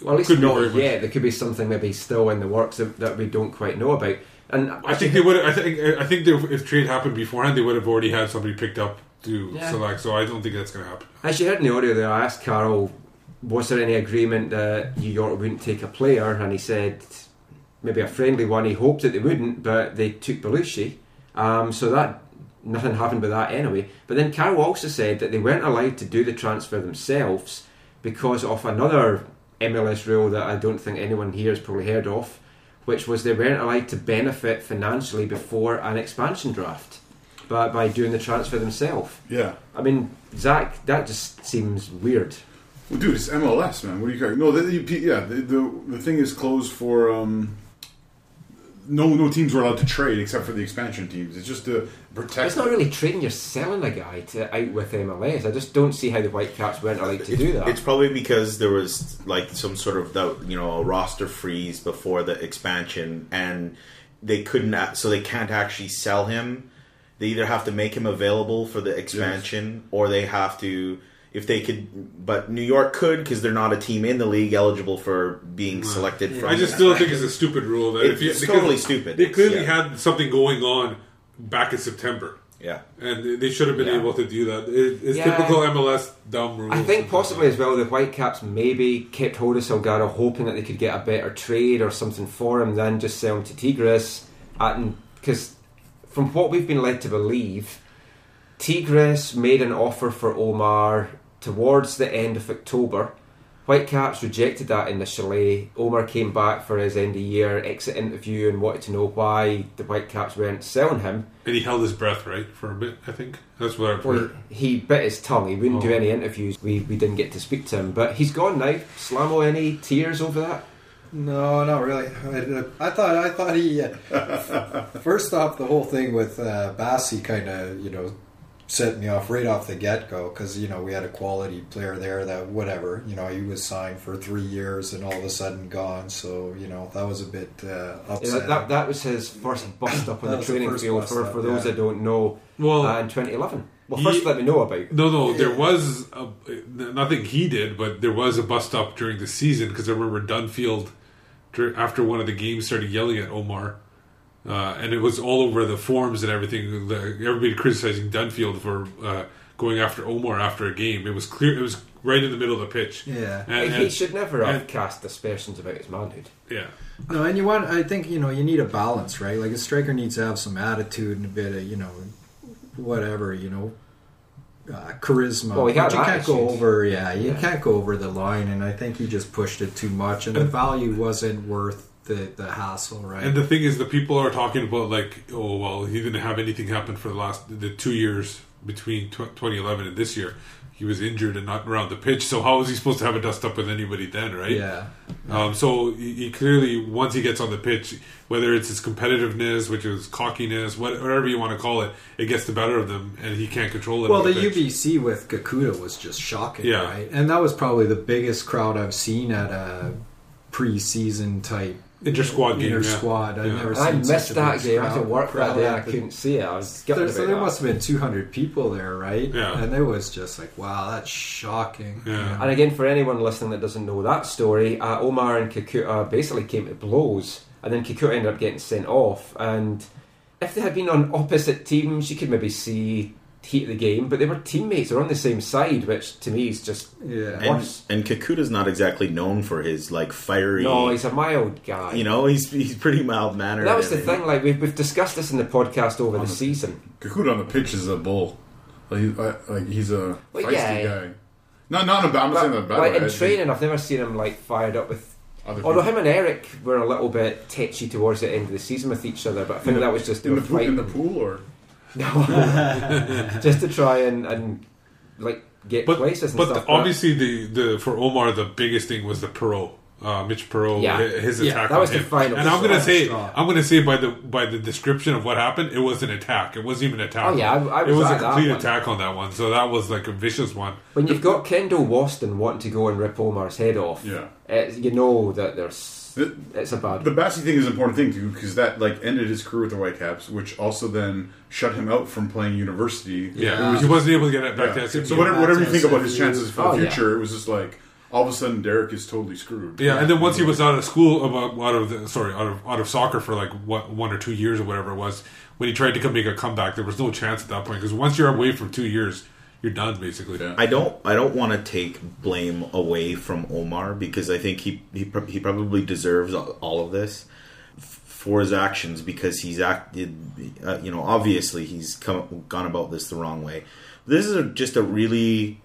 [0.01, 1.01] Well, at least could not very yet.
[1.01, 3.91] There could be something maybe still in the works that, that we don't quite know
[3.91, 4.15] about.
[4.49, 5.37] And I think they would.
[5.45, 5.79] I think.
[5.79, 8.99] I think they, if trade happened beforehand, they would have already had somebody picked up
[9.23, 9.69] to Yeah.
[9.69, 9.99] select.
[9.99, 11.07] So I don't think that's going to happen.
[11.23, 12.91] As you heard in the audio there, I asked Carl,
[13.43, 16.31] was there any agreement that New York wouldn't take a player?
[16.31, 17.03] And he said,
[17.83, 18.65] maybe a friendly one.
[18.65, 20.95] He hoped that they wouldn't, but they took Ballouchy.
[21.35, 22.21] Um, so that
[22.63, 23.89] nothing happened with that anyway.
[24.07, 27.67] But then Carl also said that they weren't allowed to do the transfer themselves
[28.01, 29.25] because of another
[29.61, 32.39] MLS rule that I don't think anyone here has probably heard of,
[32.85, 36.99] which was they weren't allowed to benefit financially before an expansion draft.
[37.47, 39.17] But by doing the transfer themselves.
[39.27, 39.55] Yeah.
[39.75, 42.35] I mean, Zach, that just seems weird.
[42.89, 44.01] Well, dude, it's MLS, man.
[44.01, 44.35] What do you care?
[44.35, 47.11] No, the, the, yeah, the, the the thing is closed for.
[47.11, 47.57] Um,
[48.89, 51.37] no, no teams were allowed to trade except for the expansion teams.
[51.37, 52.47] It's just to protect.
[52.47, 53.21] It's not really trading.
[53.21, 55.45] You're selling a guy to out with MLS.
[55.45, 57.67] I just don't see how the Whitecaps weren't allowed to do that.
[57.67, 61.79] It's probably because there was like some sort of the, you know a roster freeze
[61.79, 63.77] before the expansion, and
[64.23, 64.95] they couldn't.
[64.95, 66.71] So they can't actually sell him.
[67.19, 70.99] They either have to make him available for the expansion, or they have to.
[71.31, 74.51] If they could, but New York could because they're not a team in the league
[74.53, 76.35] eligible for being selected.
[76.35, 77.93] From I just still think it's a stupid rule.
[77.93, 79.15] That if you, It's because totally stupid.
[79.17, 79.83] They clearly Yeah.
[79.89, 80.95] had something going on
[81.37, 82.39] back in September.
[82.59, 82.79] Yeah.
[82.99, 83.99] And they should have been Yeah.
[83.99, 84.67] able to do that.
[84.69, 85.25] It, it's Yeah.
[85.37, 86.73] typical MLS dumb rule.
[86.73, 90.63] I think possibly as well the Whitecaps maybe kept hold of Salgado hoping that they
[90.63, 94.25] could get a better trade or something for him than just sell him to Tigres.
[94.57, 95.53] Because
[96.09, 97.77] from what we've been led to believe,
[98.59, 101.09] Tigres made an offer for Omar
[101.41, 103.13] towards the end of October.
[103.65, 105.69] Whitecaps rejected that initially.
[105.77, 109.65] Omar came back for his end of year exit interview and wanted to know why
[109.77, 111.27] the Whitecaps weren't selling him.
[111.45, 113.37] And he held his breath, right, for a bit, I think.
[113.59, 114.35] That's what I've Well, heard.
[114.49, 115.47] he bit his tongue.
[115.49, 115.95] He wouldn't do Oh.
[115.95, 116.57] any interviews.
[116.61, 118.75] We we didn't get to speak to him, but he's gone now.
[118.97, 120.63] Slamo, any tears over that?
[121.13, 122.07] No, not really.
[122.07, 123.89] I, I thought I thought he uh,
[125.01, 128.13] first off the whole thing with uh, Bassi kind of you know
[128.69, 131.61] set me off right off the get go because you know we had a quality
[131.71, 135.23] player there that whatever you know he was signed for three years and all of
[135.23, 136.09] a sudden gone.
[136.09, 140.07] So you know that was a bit uh, Yeah, that, that was his first bust
[140.07, 141.09] up on the was the training field.
[141.09, 141.71] For, up, for those yeah.
[141.71, 143.67] that don't know, Well, uh, in 2011.
[143.87, 144.91] Well, he- first let me know about.
[144.91, 146.27] No, no, there was a,
[146.67, 150.21] nothing he did, but there was a bust up during the season because I remember
[150.21, 150.91] Dunfield
[151.75, 153.77] after one of the games started yelling at Omar,
[154.47, 156.87] uh, and it was all over the forums and everything.
[156.87, 159.25] The, everybody criticizing Dunfield for uh,
[159.57, 161.05] going after Omar after a game.
[161.07, 161.57] It was clear.
[161.57, 163.05] It was right in the middle of the pitch.
[163.05, 163.43] Yeah.
[163.47, 166.29] and, he and- should never have and- cast aspersions about his manhood.
[166.49, 166.67] yeah.
[167.09, 167.65] No, and you want.
[167.65, 169.37] I think you know you need a balance, right?
[169.37, 171.91] Like a striker needs to have some attitude and a bit of you know,
[172.75, 173.71] whatever you know,
[174.73, 175.55] uh, charisma.
[175.55, 176.83] Well, he had but you can't go over.
[176.85, 177.39] Yeah, you Yeah.
[177.39, 180.35] can't go over the line, and I think he just pushed it too much, and
[180.35, 183.23] the value wasn't worth the the hassle, right?
[183.23, 186.37] And the thing is, the people are talking about like, oh well, he didn't have
[186.39, 190.35] anything happen for the last the two years between tw 2011 and this year.
[190.73, 193.13] He was injured and not around the pitch, so how was he supposed to have
[193.17, 194.51] a dust up with anybody then, right?
[194.51, 194.85] Yeah.
[195.29, 199.69] Um, so he, he clearly, once he gets on the pitch, whether it's his competitiveness,
[199.69, 203.17] which is cockiness, whatever you want to call it, it gets the better of them,
[203.21, 204.09] and he can't control it.
[204.09, 204.55] well, the pitch.
[204.55, 206.83] UBC with Kakuta was just shocking, Yeah.
[206.85, 207.09] right?
[207.11, 209.91] And that was probably the biggest crowd I've seen at a
[210.53, 212.95] preseason type Inter-squad game, Inter yeah.
[212.97, 213.39] squad.
[213.39, 213.53] I've Yeah.
[213.55, 214.81] never I seen missed such a that big game.
[214.81, 215.67] I had to work that day.
[215.69, 216.45] I couldn't see it.
[216.45, 217.41] I was There, so there that.
[217.41, 219.33] must have been 200 people there, right?
[219.33, 219.61] Yeah.
[219.61, 222.01] And it was just like, wow, that's shocking.
[222.05, 222.41] Yeah.
[222.41, 226.45] And again, for anyone listening that doesn't know that story, uh, Omar and Kakuta basically
[226.45, 229.35] came to blows, and then Kakuta ended up getting sent off.
[229.37, 229.83] And
[230.41, 234.09] if they had been on opposite teams, you could maybe see heat of the game,
[234.09, 234.89] but they were teammates.
[234.89, 237.39] They're on the same side, which to me is just Yeah.
[237.39, 237.83] And, worse.
[237.89, 240.63] and Kakuta's not exactly known for his like fiery.
[240.63, 241.93] No, he's a mild guy.
[241.93, 243.65] you know, he's he's pretty mild mannered.
[243.67, 244.25] that was the thing.
[244.25, 246.81] Like we've, we've discussed this in the podcast over the season.
[246.99, 248.37] Kakuta on the pitch is a bull.
[248.89, 250.83] Like, he- like, like he's a Well, feisty yeah.
[250.83, 251.09] guy.
[251.69, 252.23] Not not in a bad.
[252.23, 252.77] I'm not saying that bad.
[252.79, 252.97] like way.
[252.97, 255.15] in I- training, I've never seen him like fired up with.
[255.47, 258.89] Although him and Eric were a little bit tetchy towards the end of the season
[258.89, 260.47] with each other, but I think In the- that was just they in were the,
[260.47, 261.39] pool, in the pool or
[261.95, 262.05] No,
[263.41, 264.65] just to try and, and
[265.17, 266.65] like get but places and but stuff.
[266.65, 269.71] the, obviously the, the for Omar the biggest thing was the Perot.
[270.01, 270.95] Uh, Mitch Perot, Yeah.
[270.95, 272.05] hi- his Yeah, attack that on was the him.
[272.05, 273.31] final and I'm gonna say, Straw.
[273.35, 276.55] I'm gonna say by the by the description of what happened, it was an attack.
[276.55, 277.25] It wasn't even an attack.
[277.33, 279.33] Oh, yeah, I- I it was was a complete attack on that one.
[279.33, 280.75] So that was like a vicious one.
[280.93, 284.27] when you've got Kendall Waston wanting to go and rip Omar's head off, Yeah.
[284.47, 285.75] it's, you know that there's
[286.19, 287.03] The- it's a bad.
[287.03, 289.71] the Bassi thing is an important thing too because that like ended his career with
[289.71, 293.31] the Whitecaps, which also then shut him out from playing university.
[293.35, 294.83] Yeah, It was- he wasn't able to get it back yeah.
[294.83, 295.05] to SMU.
[295.05, 296.89] So whatever whatever you think about his chances for Oh, the yeah.
[296.89, 297.79] future, it was just like
[298.11, 299.79] all of a sudden Derek is totally screwed.
[299.79, 302.47] Yeah, and then once he was out of school, about out of the, sorry, out
[302.47, 305.23] of out of soccer for like what, one or two years or whatever it was,
[305.57, 307.79] when he tried to come make a comeback, there was no chance at that point
[307.79, 309.25] because once you're away from two years,
[309.61, 310.39] you're done basically.
[310.39, 310.55] Yeah.
[310.57, 314.81] I don't I don't want to take blame away from Omar because I think he
[314.93, 317.25] he, pro- he probably deserves all all of this
[317.77, 320.15] f- for his actions because he's acted
[320.65, 323.63] uh, you know obviously he's come gone about this the wrong way.
[324.07, 325.59] This is a, just a really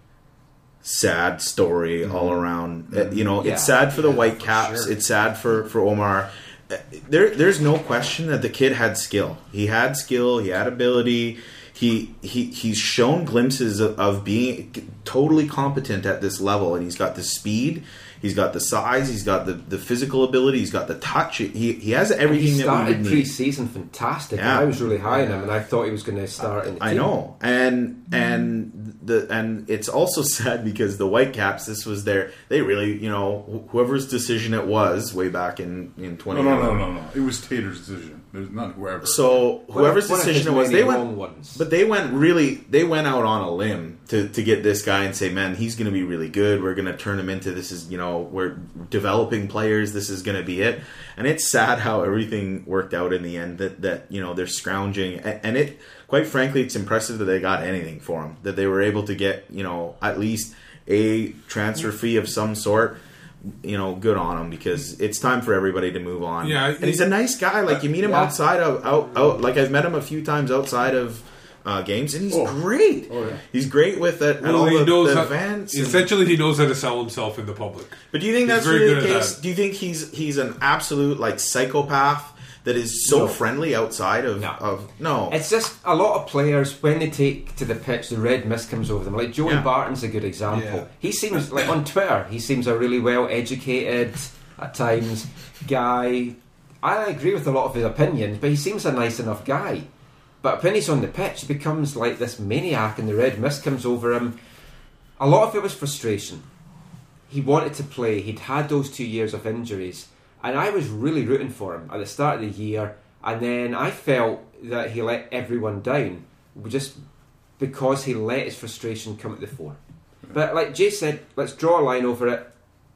[0.83, 2.94] sad story all around.
[2.94, 3.52] Uh, you know, Yeah.
[3.54, 4.85] it's sad for the Yeah, White for Caps.
[4.85, 4.92] sure.
[4.92, 6.30] It's sad for for Omar.
[6.70, 6.76] Uh,
[7.09, 9.38] There, there's no question that the kid had skill.
[9.52, 10.38] He had skill.
[10.38, 11.38] He had ability.
[11.74, 16.96] He he he's shown glimpses of, of being totally competent at this level, and he's
[16.96, 17.82] got the speed.
[18.24, 19.10] He's got the size.
[19.10, 20.58] He's got the, the physical ability.
[20.58, 21.37] He's got the touch.
[21.37, 23.10] He he has everything he that we started need.
[23.10, 24.38] pre-season fantastic.
[24.38, 24.60] Yeah.
[24.60, 26.76] I was really high on him, and I thought he was going to start in
[26.76, 26.96] the I team.
[26.96, 28.16] know, and mm.
[28.16, 31.66] and the and it's also sad because the Whitecaps.
[31.66, 32.30] This was their.
[32.48, 36.40] They really, you know, whoever's decision it was way back in in twenty.
[36.40, 36.92] no, no, no, no.
[36.92, 37.06] no.
[37.14, 38.22] It was Teitur's decision.
[38.32, 39.04] There's not whoever.
[39.04, 41.10] So whoever's one decision his it was, they went.
[41.10, 41.58] ones.
[41.58, 42.54] But they went really.
[42.54, 45.76] They went out on a limb to to get this guy and say, "Man, he's
[45.76, 46.62] going to be really good.
[46.62, 48.56] We're going to turn him into this is you know we're
[48.90, 49.92] developing players.
[49.92, 50.80] This is going to be it."
[51.16, 53.58] And it's sad how everything worked out in the end.
[53.58, 57.62] That that you know they're scrounging, and it quite frankly, it's impressive that they got
[57.62, 58.36] anything for him.
[58.42, 60.54] That they were able to get you know at least
[60.86, 62.98] a transfer fee of some sort.
[63.62, 66.46] You know, good on him because it's time for everybody to move on.
[66.46, 67.60] Yeah, and he's a nice guy.
[67.60, 68.22] Like you meet him Yeah.
[68.22, 69.42] outside of out, out.
[69.42, 71.22] Like I've met him a few times outside of
[71.66, 72.44] uh, games, and he's Oh.
[72.46, 73.09] great.
[73.11, 73.37] Oh, yeah.
[73.53, 75.74] He's great with it Well, all he the, knows the how, events.
[75.74, 77.87] and- essentially he knows how to sell himself in the public.
[78.12, 79.35] but do you think He's that's very really good the case?
[79.37, 82.33] Do you think he's he's an absolute like psychopath
[82.64, 83.29] that is so No.
[83.29, 84.55] friendly outside of No.
[84.61, 85.31] of no?
[85.33, 88.70] It's just a lot of players when they take to the pitch, the red mist
[88.70, 89.16] comes over them.
[89.16, 89.62] Like Joey Yeah.
[89.62, 90.64] Barton's a good example.
[90.81, 90.85] Yeah.
[90.98, 94.12] He seems like on Twitter, he seems a really well educated
[94.59, 95.27] at times
[95.66, 96.35] guy.
[96.83, 99.85] I agree with a lot of his opinions, but he seems a nice enough guy.
[100.44, 103.64] But when he's on the pitch, he becomes like this maniac, and the red mist
[103.64, 104.38] comes over him.
[105.18, 106.42] A lot of it was frustration.
[107.30, 108.20] He wanted to play.
[108.20, 110.09] He'd had those two years of injuries,
[110.42, 112.94] and I was really rooting for him at the start of the year.
[113.24, 116.26] And then I felt that he let everyone down,
[116.68, 116.98] just
[117.59, 119.76] because he let his frustration come at the fore.
[120.30, 122.46] But like Jay said, let's draw a line over it.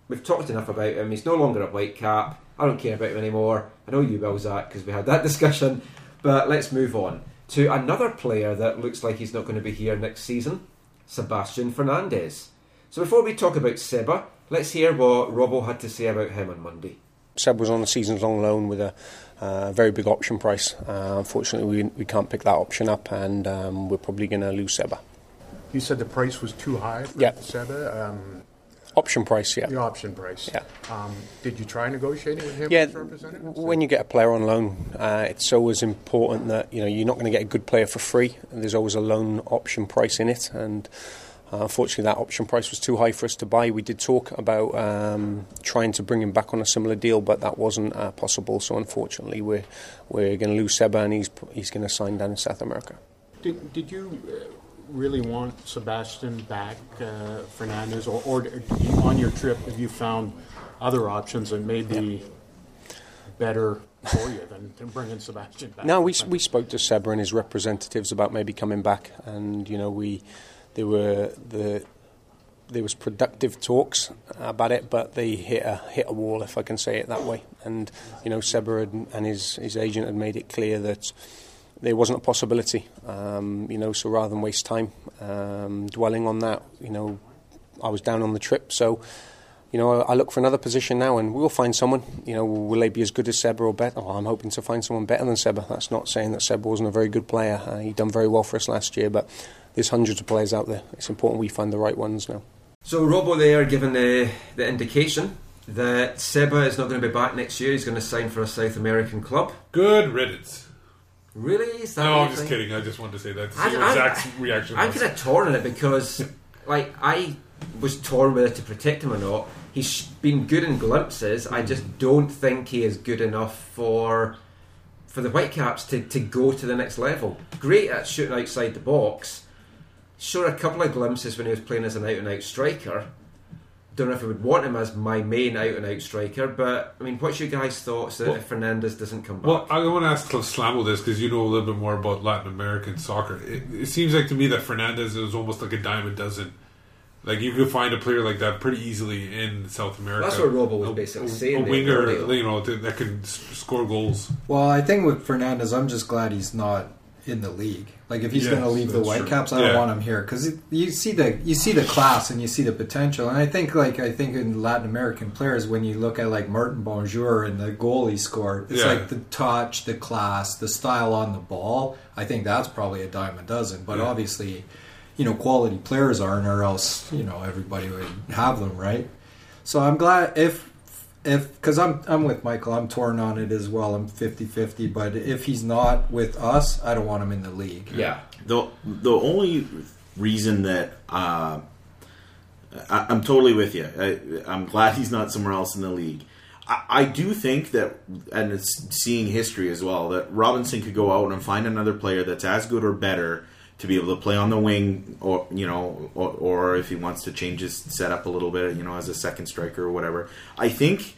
[0.09, 1.11] We've talked enough about him.
[1.11, 2.43] He's no longer a white cap.
[2.59, 3.71] I don't care about him anymore.
[3.87, 5.81] I know you will, Zach, because we had that discussion.
[6.21, 9.73] But let's move on to another player that looks like he's not going to be
[9.73, 10.61] here next season,
[11.07, 12.49] Sebastian Fernandez.
[12.91, 16.51] So before we talk about Seba, let's hear what Robbo had to say about him
[16.51, 16.97] on Monday.
[17.37, 18.95] Seb was on a season's long loan with a
[19.41, 20.75] uh, very big option price.
[20.87, 24.51] Uh, unfortunately, we, we can't pick that option up, and um, we're probably going to
[24.51, 24.99] lose Seba.
[25.73, 27.35] You said the price was too high for Yeah.
[27.37, 28.09] Seba.
[28.11, 28.43] Um,
[28.97, 29.67] Option price, yeah.
[29.67, 30.51] the option price.
[30.53, 30.63] Yeah.
[30.91, 32.69] Um, did you try negotiating with him?
[32.71, 36.87] Yeah, when you get a player on loan, uh, it's always important that you know
[36.87, 38.37] you're not going to get a good player for free.
[38.51, 40.89] There's always a loan option price in it, and
[41.53, 43.71] uh, unfortunately, that option price was too high for us to buy.
[43.71, 47.41] We did talk about um, trying to bring him back on a similar deal, but
[47.41, 48.61] that wasn't uh, possible.
[48.61, 49.65] So unfortunately, we're
[50.09, 52.99] we're going to lose Seba, and he's he's going to sign down in South America.
[53.41, 54.53] Did, did you uh,
[54.91, 60.33] really want Sebastian back, uh, Fernandez, or, or you- on your trip have you found
[60.81, 62.23] other options that may be
[63.39, 65.85] better for you than, than bringing Sebastian back?
[65.85, 69.79] No, we we spoke to Seba and his representatives about maybe coming back, and you
[69.79, 70.23] know we
[70.75, 71.85] there were the
[72.71, 76.63] there was productive talks about it, but they hit a hit a wall, if I
[76.63, 77.43] can say it that way.
[77.65, 77.91] And
[78.25, 81.13] you know Seba had, and his his agent had made it clear that
[81.81, 82.87] there wasn't a possibility.
[83.07, 87.19] Um, you know, so rather than waste time um, dwelling on that, you know,
[87.83, 89.01] I was down on the trip, so.
[89.71, 92.03] You know, I look for another position now, and we'll find someone.
[92.25, 94.01] You know, will they be as good as Seba or better?
[94.01, 95.67] Oh, I'm hoping to find someone better than Seba.
[95.69, 97.61] That's not saying that Seba wasn't a very good player.
[97.67, 99.29] Uh, he done very well for us last year, but
[99.75, 100.83] there's hundreds of players out there.
[100.95, 102.41] It's important we find the right ones now.
[102.83, 105.37] So Robbo there giving the, the indication
[105.69, 107.73] that Seba is not going to be back next year.
[107.73, 109.53] He's going to sign for a South American club.
[109.73, 110.68] Good riddance.
[111.35, 111.83] Really?
[111.83, 112.49] Is that No, I'm just think?
[112.51, 112.73] kidding.
[112.75, 114.99] I just wanted to say that to see I- what I- Zach's reaction I'm was.
[115.01, 116.25] kind of torn on it because,
[116.67, 117.37] like, I
[117.81, 119.47] was torn whether to protect him or not.
[119.73, 121.47] He's been good in glimpses.
[121.47, 124.37] I just don't think he is good enough for
[125.07, 127.39] for the Whitecaps to, to go to the next level.
[127.59, 129.45] Great at shooting outside the box.
[130.19, 133.07] Sure, a couple of glimpses when he was playing as an out and out striker.
[133.99, 136.95] Don't know if I would want him as my main out and out striker, but
[137.01, 139.47] I mean, what's your guys' thoughts that Well- if Fernandez doesn't come back?
[139.47, 142.23] Well, I want to ask Slamo this because you know a little bit more about
[142.23, 143.43] Latin American soccer.
[143.43, 146.53] It, it seems like to me that Fernandez is almost like a dime a dozen.
[147.25, 150.29] Like you could find a player like that pretty easily in South America.
[150.29, 151.71] That's what Robo was A- basically a, saying A there
[152.07, 154.31] winger, you know, that, that can score goals.
[154.47, 156.87] Well, I think with Fernandez, I'm just glad he's not
[157.29, 157.87] in the league.
[158.09, 159.01] Like if he's Yes, going to leave the.
[159.01, 159.77] Whitecaps, I don't Yeah.
[159.79, 162.73] want him here because you see the you see the class and you see the
[162.73, 163.29] potential.
[163.29, 166.49] And I think like I think in Latin American players, when you look at like
[166.49, 168.89] Martin Bonjour and the goal he scored, it's Yeah.
[168.93, 171.97] like the touch, the class, the style on the ball.
[172.17, 173.83] I think that's probably a dime a dozen.
[173.85, 174.05] But Yeah.
[174.05, 174.65] obviously,
[175.17, 179.09] you know, quality players aren't, or else you know everybody would have them, right?
[179.65, 180.71] So I'm glad if
[181.29, 183.95] if because I'm I'm with Michael, I'm torn on it as well.
[183.95, 187.91] I'm 50-50, but if he's not with us, I don't want him in the league.
[187.93, 188.21] yeah.
[188.47, 189.67] the the only
[190.17, 191.61] reason that uh,
[192.91, 193.89] I, I'm totally with you.
[193.99, 196.23] I, I'm glad he's not somewhere else in the league.
[196.67, 197.97] I, I do think that,
[198.33, 202.25] and it's seeing history as well, that Robinson could go out and find another player
[202.25, 203.47] that's as good or better
[203.79, 206.97] to be able to play on the wing, or you know, or, or if he
[206.97, 209.93] wants to change his setup a little bit, you know, as a second striker or
[209.93, 210.29] whatever.
[210.59, 211.15] I think,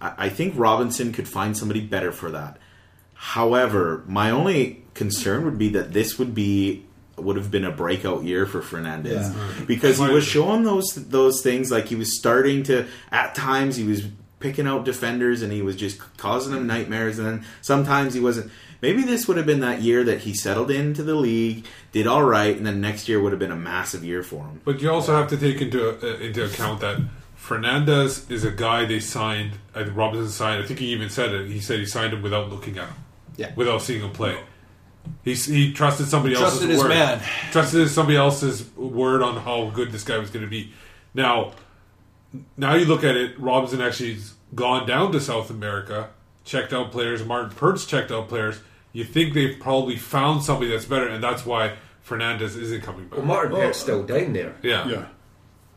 [0.00, 2.58] I I think Robinson could find somebody better for that.
[3.14, 6.84] However, my only concern would be that this would be
[7.16, 9.30] would have been a breakout year for Fernandez.
[9.34, 9.64] Yeah.
[9.66, 13.84] because he was showing those those things like he was starting to at times he
[13.84, 14.06] was
[14.38, 17.18] picking out defenders and he was just causing them nightmares.
[17.18, 18.50] And then sometimes he wasn't.
[18.80, 22.22] Maybe this would have been that year that he settled into the league did all
[22.22, 24.62] right and then next year would have been a massive year for him.
[24.64, 26.98] But you also have to take into uh, into account that
[27.50, 29.54] Fernandez is a guy they signed.
[29.74, 30.62] Uh, Robinson signed.
[30.62, 31.48] I think he even said it.
[31.48, 32.94] He said he signed him without looking at him,
[33.36, 33.50] Yeah.
[33.56, 34.38] without seeing him play.
[35.24, 36.90] He he trusted somebody else's Trusted his word.
[36.90, 37.20] man.
[37.50, 40.70] Trusted somebody else's word on how good this guy was going to be.
[41.12, 41.50] Now,
[42.56, 43.36] now you look at it.
[43.40, 46.10] Robinson actually's gone down to South America,
[46.44, 47.24] checked out players.
[47.24, 48.60] Martyn Pert's checked out players.
[48.92, 53.18] You think they've probably found somebody that's better, and that's why Fernandez isn't coming back.
[53.18, 54.54] Well, Martyn Pert's still down there.
[54.62, 54.86] yeah.
[54.86, 55.06] Yeah.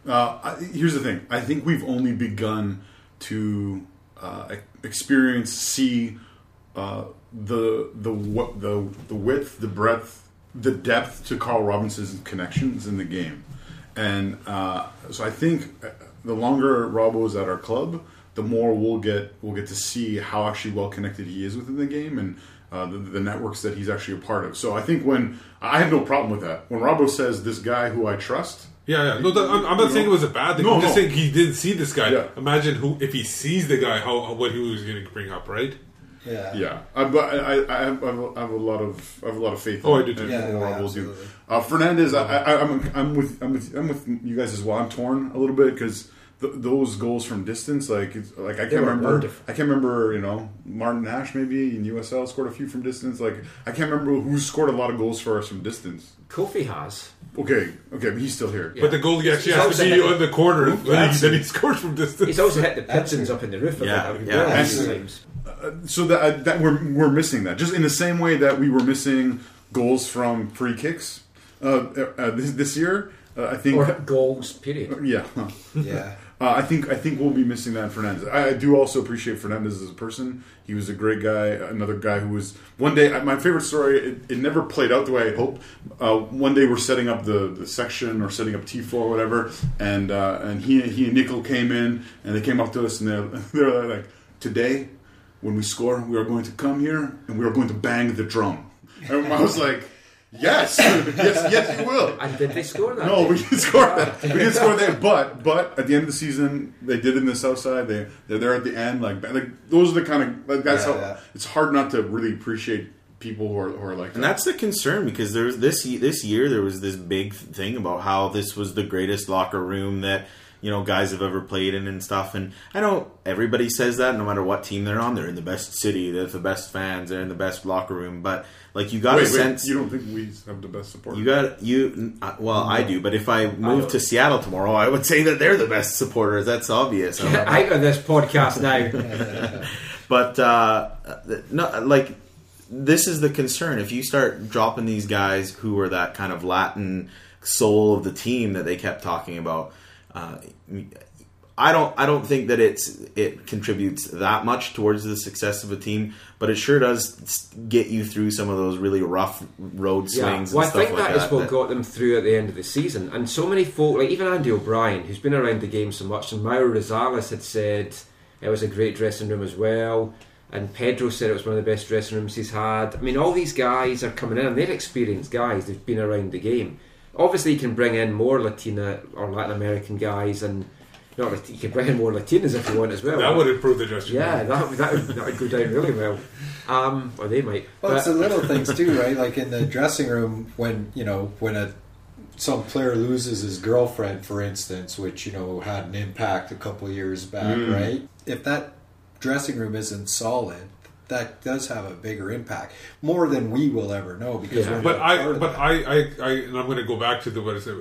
[0.07, 1.25] Uh, I, here's the thing.
[1.29, 2.83] I think we've only begun
[3.19, 3.85] to
[4.21, 6.17] uh, experience, see
[6.75, 12.97] uh, the the the the width, the breadth, the depth to Carl Robinson's connections in
[12.97, 13.43] the game,
[13.95, 15.89] and uh, so I think uh,
[16.25, 18.03] the longer Robbo is at our club,
[18.35, 21.77] the more we'll get we'll get to see how actually well connected he is within
[21.77, 22.37] the game and.
[22.71, 24.57] Uh, the, the networks that he's actually a part of.
[24.57, 26.65] So I think when I have no problem with that.
[26.69, 29.19] When Robbo says this guy who I trust, Yeah, yeah.
[29.19, 30.65] No, that, I'm, I'm not You saying it was a bad thing.
[30.65, 31.01] No, I'm just no.
[31.01, 32.09] saying he didn't see this guy.
[32.09, 32.27] Yeah.
[32.35, 35.31] Imagine who if he sees the guy, how, how what he was going to bring
[35.31, 35.75] up, right?
[36.25, 36.53] Yeah.
[36.53, 39.27] Yeah, I, but I, I, have, I have a- I have a lot of I
[39.27, 39.81] have a lot of faith.
[39.83, 40.23] Oh, in, I do too.
[40.23, 41.15] in Yeah, what yeah, do.
[41.49, 44.77] Uh, Fernandez, I, I, I'm I'm with I'm with I'm with you guys as well.
[44.77, 46.09] I'm torn a little bit because
[46.39, 49.29] th- those goals from distance, like it's, like I can't remember.
[49.49, 50.13] I can't remember.
[50.13, 53.19] You know, Martin Nash maybe in USL scored a few from distance.
[53.19, 56.13] Like I can't remember who scored a lot of goals for us from distance.
[56.29, 57.11] Koffie has.
[57.37, 58.75] Okay, okay, but he's still here.
[58.79, 60.65] But the goalie actually He's has to be hit- on the corner.
[60.69, 61.37] Then he, That's then it.
[61.37, 62.27] he scores from distance.
[62.27, 63.81] He's also hit the pigeons up in the roof.
[63.81, 64.35] of Yeah, yeah.
[64.35, 65.25] well, a That's- few times.
[65.85, 68.69] so that, uh, that we're we're missing that just in the same way that we
[68.69, 69.39] were missing
[69.71, 71.21] goals from free kicks
[71.63, 71.67] uh,
[72.17, 73.11] uh, this, this year.
[73.35, 75.03] Uh, I think Or goals, period.
[75.03, 75.25] yeah.
[75.73, 76.15] Yeah.
[76.43, 78.27] Uh, I think I think we'll be missing that in Fernandez.
[78.27, 80.43] I, I do also appreciate Fernandez as a person.
[80.65, 81.47] He was a great guy.
[81.47, 83.17] Another guy who was one day.
[83.21, 83.97] My favorite story.
[83.97, 85.61] It, it never played out the way I hoped.
[86.01, 89.09] Uh, one day we're setting up the, the section or setting up T four or
[89.09, 92.85] whatever, and uh, and he he and Nico came in and they came up to
[92.85, 93.21] us and they're
[93.53, 94.09] they're like
[94.41, 94.89] today
[95.39, 98.15] when we score we are going to come here and we are going to bang
[98.15, 98.69] the drum.
[99.07, 99.89] And I was like.
[100.39, 102.17] Yes, yes, yes, you will.
[102.21, 103.05] And did they score that?
[103.05, 104.21] No, we didn't score that.
[104.23, 104.99] We didn't score that.
[104.99, 107.87] But but at the end of the season, they did in the South Side.
[107.87, 109.01] They they're there at the end.
[109.01, 111.19] Like like those are the kind of like that's Yeah, how yeah.
[111.35, 114.53] it's hard not to really appreciate people who are who are like And that's the
[114.53, 118.55] concern because there was this this year there was this big thing about how this
[118.57, 120.25] was the greatest locker room that
[120.63, 122.33] you know guys have ever played in and stuff.
[122.33, 125.41] And I know everybody says that no matter what team they're on, they're in the
[125.41, 128.21] best city, they're the best fans, they're in the best locker room.
[128.21, 129.67] But like you got Wait, a wait, sense.
[129.67, 131.17] you don't think we have the best support?
[131.17, 132.13] You got you.
[132.21, 135.37] uh, Well, I do, but if I moved to Seattle tomorrow, I would say that
[135.37, 136.45] they're the best supporters.
[136.45, 137.21] That's obvious.
[137.21, 139.67] I'm not- Out of this podcast now.
[140.07, 140.91] but uh,
[141.51, 142.15] no, like
[142.69, 143.79] this is the concern.
[143.79, 147.09] If you start dropping these guys who are that kind of Latin
[147.41, 149.73] soul of the team that they kept talking about,
[150.13, 150.37] uh,
[151.55, 151.93] I don't.
[151.99, 156.15] I don't think that it's it contributes that much towards the success of a team,
[156.39, 160.51] but it sure does get you through some of those really rough road Yeah, swings.
[160.53, 161.31] well, I and stuff think like that is that.
[161.31, 163.09] what that- got them through at the end of the season.
[163.13, 166.31] And so many folk, like even Andy O'Brien, who's been around the game so much,
[166.31, 167.95] and Mauro Rosales had said
[168.41, 170.13] it was a great dressing room as well.
[170.51, 172.95] And Pedro said it was one of the best dressing rooms he's had.
[172.95, 175.65] I mean, all these guys are coming in, and they're experienced guys.
[175.67, 176.79] They've been around the game.
[177.15, 180.65] Obviously, you can bring in more Latina or Latin American guys, and
[181.17, 183.19] not Lat- you can bring in more Latinas if you want as well.
[183.19, 184.23] That would improve the dressing room.
[184.23, 186.17] Yeah, that, that, would, that would go down really well.
[186.67, 187.67] Um, or they might.
[187.81, 189.15] Well, it's the little things too, right?
[189.15, 191.73] Like in the dressing room, when you know when a
[192.35, 196.87] some player loses his girlfriend, for instance, which you know had an impact a couple
[196.87, 197.73] of years back, Mm.
[197.73, 198.09] right?
[198.25, 198.73] If that
[199.19, 200.63] dressing room isn't solid,
[201.13, 204.99] that does have a bigger impact, more than we will ever know because we're But
[204.99, 205.55] I, but.
[205.57, 207.75] I, I, I, and I'm going to go back to the what I said.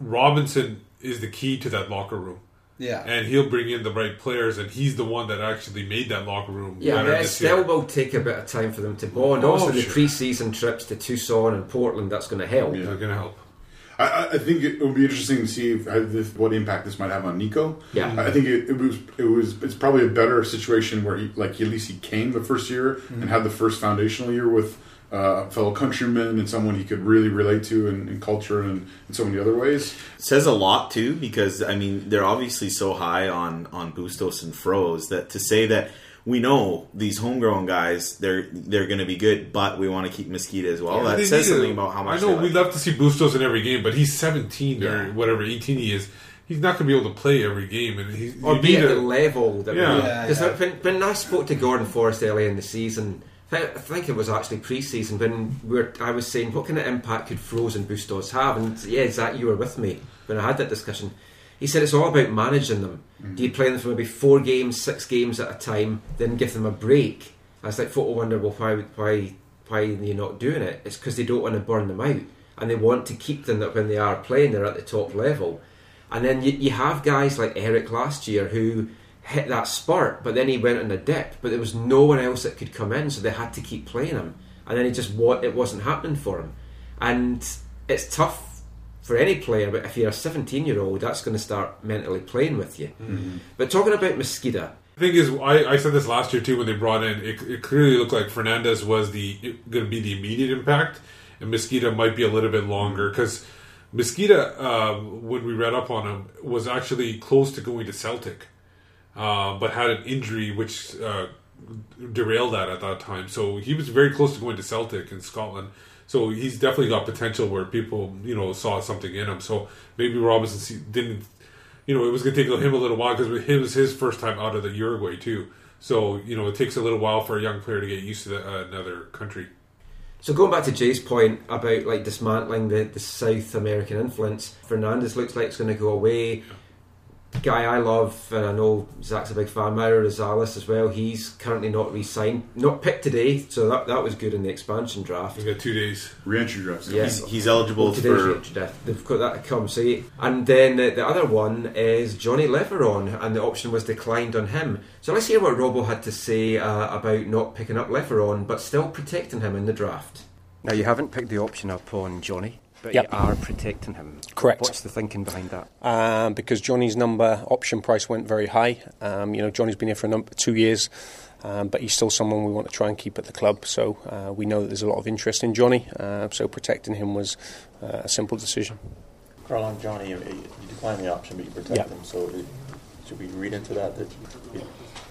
[0.00, 2.40] Robinson is the key to that locker room.
[2.76, 3.04] Yeah.
[3.06, 6.26] and he'll bring in the right players, and he's the one that actually made that
[6.26, 7.66] locker room Yeah, better it this still year.
[7.66, 9.44] will take a bit of time for them to bond.
[9.44, 9.92] Oh, also, the sure.
[9.92, 12.74] pre-season trips to Tucson and Portland, that's going to help.
[12.74, 13.38] Yeah, they're going to help.
[13.98, 16.84] I- I, I think it would be interesting to see if, how this, what impact
[16.84, 17.80] this might have on Nico.
[17.92, 18.14] Yeah.
[18.20, 21.60] I think it, it was it was it's probably a better situation where he like
[21.60, 24.76] at least he came the first year and had the first foundational year with
[25.12, 28.88] uh, a fellow countrymen and someone he could really relate to in, in culture and
[29.08, 29.94] in so many other ways.
[30.18, 34.52] says a lot too because I mean they're obviously so high on on Bustos and
[34.52, 35.90] Froese that to say that
[36.26, 40.12] we know these homegrown guys they're they're going to be good, but we want to
[40.12, 41.02] keep Mezquida as well.
[41.04, 42.72] Yeah, that says need to- something about how much I know they we like love
[42.72, 44.88] to see Bustos in every game, but he's 17 Yeah.
[45.08, 46.08] or whatever 18 he is.
[46.46, 48.84] He's not going to be able to play every game, and he's or be at
[48.84, 49.94] a- the level that Yeah.
[49.96, 50.48] we Yeah, because yeah.
[50.56, 53.22] when, when I spoke to Gordon Forrest early in the season
[53.52, 56.86] I think it was actually pre-season when we were, I was saying what kind of
[56.88, 60.58] impact could Frozen Bustos have and yeah Zach you were with me when I had
[60.58, 61.12] that discussion
[61.58, 63.02] he said it's all about managing them
[63.34, 63.56] do you mm-hmm.
[63.56, 66.70] play them for maybe four games six games at a time then give them a
[66.70, 67.32] break
[67.62, 69.34] I was like will wonder well why why
[69.68, 72.22] why are you not doing it it's because they don't want to burn them out
[72.58, 75.14] and they want to keep them that when they are playing they're at the top
[75.14, 75.60] level
[76.10, 78.88] and then you, you have guys like Eric last year who
[79.24, 81.34] hit that spurt, but then he went on a dip.
[81.42, 83.86] But there was no one else that could come in, so they had to keep
[83.86, 84.34] playing him.
[84.66, 86.52] And then he just what it wasn't happening for him.
[87.00, 87.46] And
[87.88, 88.53] it's tough
[89.04, 92.20] for any player, but if you're a 17 year old, that's going to start mentally
[92.20, 92.90] playing with you.
[93.58, 96.66] But talking about Mezquida, The thing is, I, I said this last year too when
[96.66, 97.20] they brought in.
[97.20, 101.00] It, it clearly looked like Fernandez was the going to be the immediate impact,
[101.38, 103.44] and Mezquida might be a little bit longer because
[103.92, 108.46] Mezquida, um, when we read up on him, was actually close to going to Celtic,
[109.14, 111.26] uh, but had an injury which uh,
[112.12, 113.28] derailed that at that time.
[113.28, 115.68] So he was very close to going to Celtic in Scotland.
[116.06, 119.40] So he's definitely got potential where people, you know, saw something in him.
[119.40, 121.24] So maybe Robinson didn't
[121.86, 123.94] you know, it was going to take him a little while because it was his
[123.94, 125.48] first time out of the Uruguay too.
[125.80, 128.24] So you know, it takes a little while for a young player to get used
[128.24, 129.48] to the, uh, another country.
[130.20, 135.16] So going back to Jay's point about like dismantling the, the South American influence, Fernandez
[135.16, 136.42] looks like it's going to go away.
[137.42, 140.88] Guy I love, and I know Zach's a big fan, Mauro Rosales as well.
[140.88, 145.02] He's currently not re-signed, not picked today, so that that was good in the expansion
[145.02, 145.36] draft.
[145.36, 146.14] We got two days.
[146.24, 146.88] Re-entry drafts.
[146.88, 147.04] Yeah.
[147.04, 148.86] He's, he's eligible Well, today's for re-entry draft.
[148.86, 149.68] They've got that to come.
[149.68, 154.34] See, and then uh, the other one is Johnny Leveron, and the option was declined
[154.34, 154.80] on him.
[155.02, 158.60] So let's hear what Robo had to say uh, about not picking up Leveron, but
[158.60, 160.22] still protecting him in the draft.
[160.62, 163.08] Now, you haven't picked the option up on Johnny, but Yep.
[163.12, 164.20] you are protecting him.
[164.36, 164.60] Correct.
[164.60, 165.68] What's the thinking behind that?
[165.82, 168.82] um, because Johnny's number option price went very high.
[169.00, 170.88] Um, you know, Johnny's been here for a number, two years,
[171.42, 173.66] um, but he's still someone we want to try and keep at the club.
[173.66, 175.88] So uh, we know that there's a lot of interest in Johnny.
[175.98, 177.36] Uh, so protecting him was
[177.82, 178.78] uh, a simple decision.
[179.48, 181.84] Carl and Johnny, you, you decline the option, but you protect Yeah.
[181.84, 182.04] them.
[182.04, 182.44] So it,
[183.06, 184.08] should we read into that that
[184.54, 184.62] you're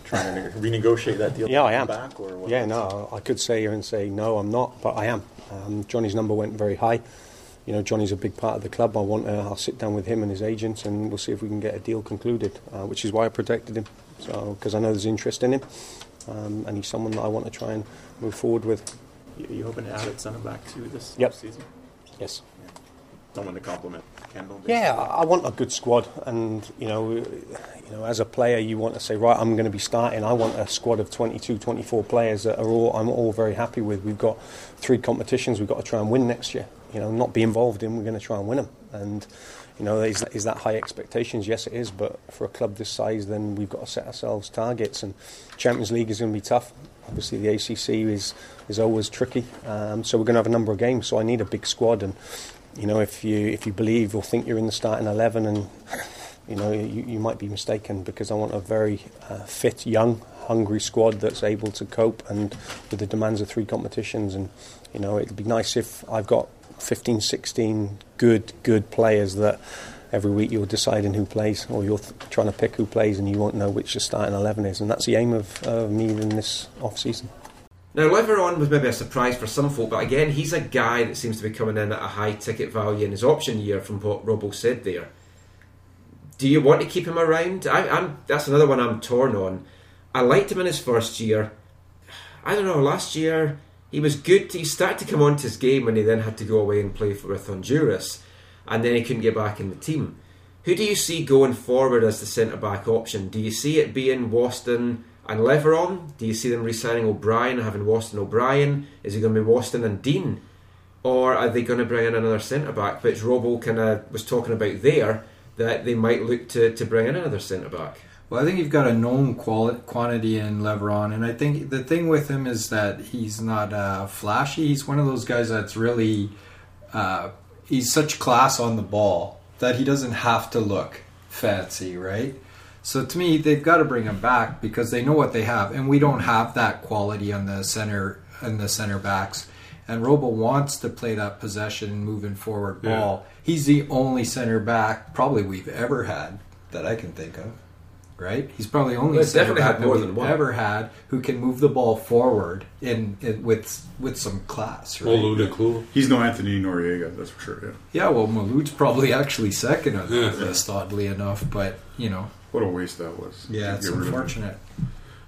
[0.06, 1.48] trying to renegotiate that deal?
[1.50, 1.86] Yeah, I am.
[1.88, 2.50] Back or what?
[2.50, 5.22] Yeah, no, I could say here and say no, I'm not, but I am.
[5.52, 7.02] Um, Johnny's number went very high.
[7.66, 8.98] You know, Johnny's a big part of the club.
[8.98, 9.28] I want.
[9.28, 11.60] Uh, I'll sit down with him and his agents, and we'll see if we can
[11.62, 12.60] get a deal concluded.
[12.74, 13.86] Uh, which is why I protected him,
[14.20, 15.62] so because I know there's interest in him,
[16.28, 17.86] um, and he's someone that I want to try and
[18.20, 18.98] move forward with.
[19.38, 21.34] You, you hoping to add it center back to this Yep.
[21.34, 21.64] season?
[22.20, 22.42] Yes.
[23.34, 24.62] Someone to compliment Kendall.
[24.68, 27.26] Yeah, I I want a good squad, and you know, you
[27.92, 30.24] know, as a player, you want to say, right, I'm going to be starting.
[30.24, 33.82] I want a squad of 22, 24 players that are all I'm all very happy
[33.82, 34.04] with.
[34.04, 34.40] We've got
[34.78, 36.68] three competitions we've got to try and win next year.
[36.94, 37.98] You know, not be involved in.
[37.98, 39.26] We're going to try and win them, and
[39.80, 41.48] you know, is, is that high expectations?
[41.48, 41.90] Yes, it is.
[41.90, 45.14] But for a club this size, then we've got to set ourselves targets, and
[45.58, 46.72] Champions League is going to be tough.
[47.08, 48.34] Obviously, the ACC is
[48.70, 49.46] is always tricky.
[49.66, 51.08] Um, so we're going to have a number of games.
[51.08, 52.16] So I need a big squad, and
[52.78, 55.68] you know, if you if you believe or think you're in the starting eleven, and
[56.48, 60.22] you know, you, you might be mistaken because I want a very uh, fit, young,
[60.46, 62.56] hungry squad that's able to cope and
[62.92, 64.36] with the demands of three competitions.
[64.36, 64.50] And
[64.94, 66.48] you know, it'd be nice if I've got
[66.84, 69.60] 15, 16 good, good players that
[70.12, 73.28] every week you're deciding who plays, or you're th- trying to pick who plays, and
[73.28, 74.80] you won't know which your starting eleven is.
[74.80, 77.30] And that's the aim of, of me in this off season.
[77.96, 81.16] Now, Leveron was maybe a surprise for some folk, but again, he's a guy that
[81.16, 84.00] seems to be coming in at a high ticket value in his option year, from
[84.00, 85.10] what Robbo said there.
[86.38, 87.68] Do you want to keep him around?
[87.68, 89.66] I, I'm, that's another one I'm torn on.
[90.14, 91.52] I liked him in his first year.
[92.44, 93.60] I don't know, last year
[93.94, 94.52] he was good.
[94.52, 96.96] He started to come onto his game when he then had to go away and
[96.96, 98.24] play for, with Honduras,
[98.68, 100.18] and then he couldn't get back in the team.
[100.64, 103.28] Who do you see going forward as the centre back option?
[103.28, 106.18] Do you see it being Waston and Leveron?
[106.18, 108.88] Do you see them re-signing O'Brien and having Waston O'Brien?
[109.04, 110.42] Is it going to be Waston and Dean?
[111.04, 114.26] Or are they going to bring in another centre back, which Robo kind of was
[114.26, 115.24] talking about there,
[115.58, 118.00] that they might look to, to bring in another centre back?
[118.30, 121.84] Well, I think you've got a known quali- quantity in Leveron, and I think the
[121.84, 124.68] thing with him is that he's not uh, flashy.
[124.68, 126.30] He's one of those guys that's really
[126.94, 127.30] uh,
[127.66, 132.36] he's such class on the ball that he doesn't have to look fancy, right?
[132.82, 135.72] So to me, they've got to bring him back because they know what they have,
[135.72, 139.48] and we don't have that quality on the center and the center backs.
[139.88, 143.00] And Robo wants to play that possession, and moving forward Yeah.
[143.00, 143.26] ball.
[143.44, 146.40] He's the only center back probably we've ever had
[146.72, 147.52] that I can think of
[148.24, 148.50] right?
[148.58, 150.28] He's probably only Well, center definitely back had that more we've than one.
[150.30, 155.20] ever had who can move the ball forward in, in with with some class, right?
[155.94, 157.60] He's no Anthony Noriega, that's for sure.
[157.64, 157.72] Yeah.
[158.06, 160.30] Yeah, well, Malut's probably actually second on Yeah.
[160.30, 161.44] that list, oddly enough.
[161.52, 163.46] But you know, What a waste that was.
[163.50, 164.14] Yeah, To it's get rid of him.
[164.14, 164.58] unfortunate.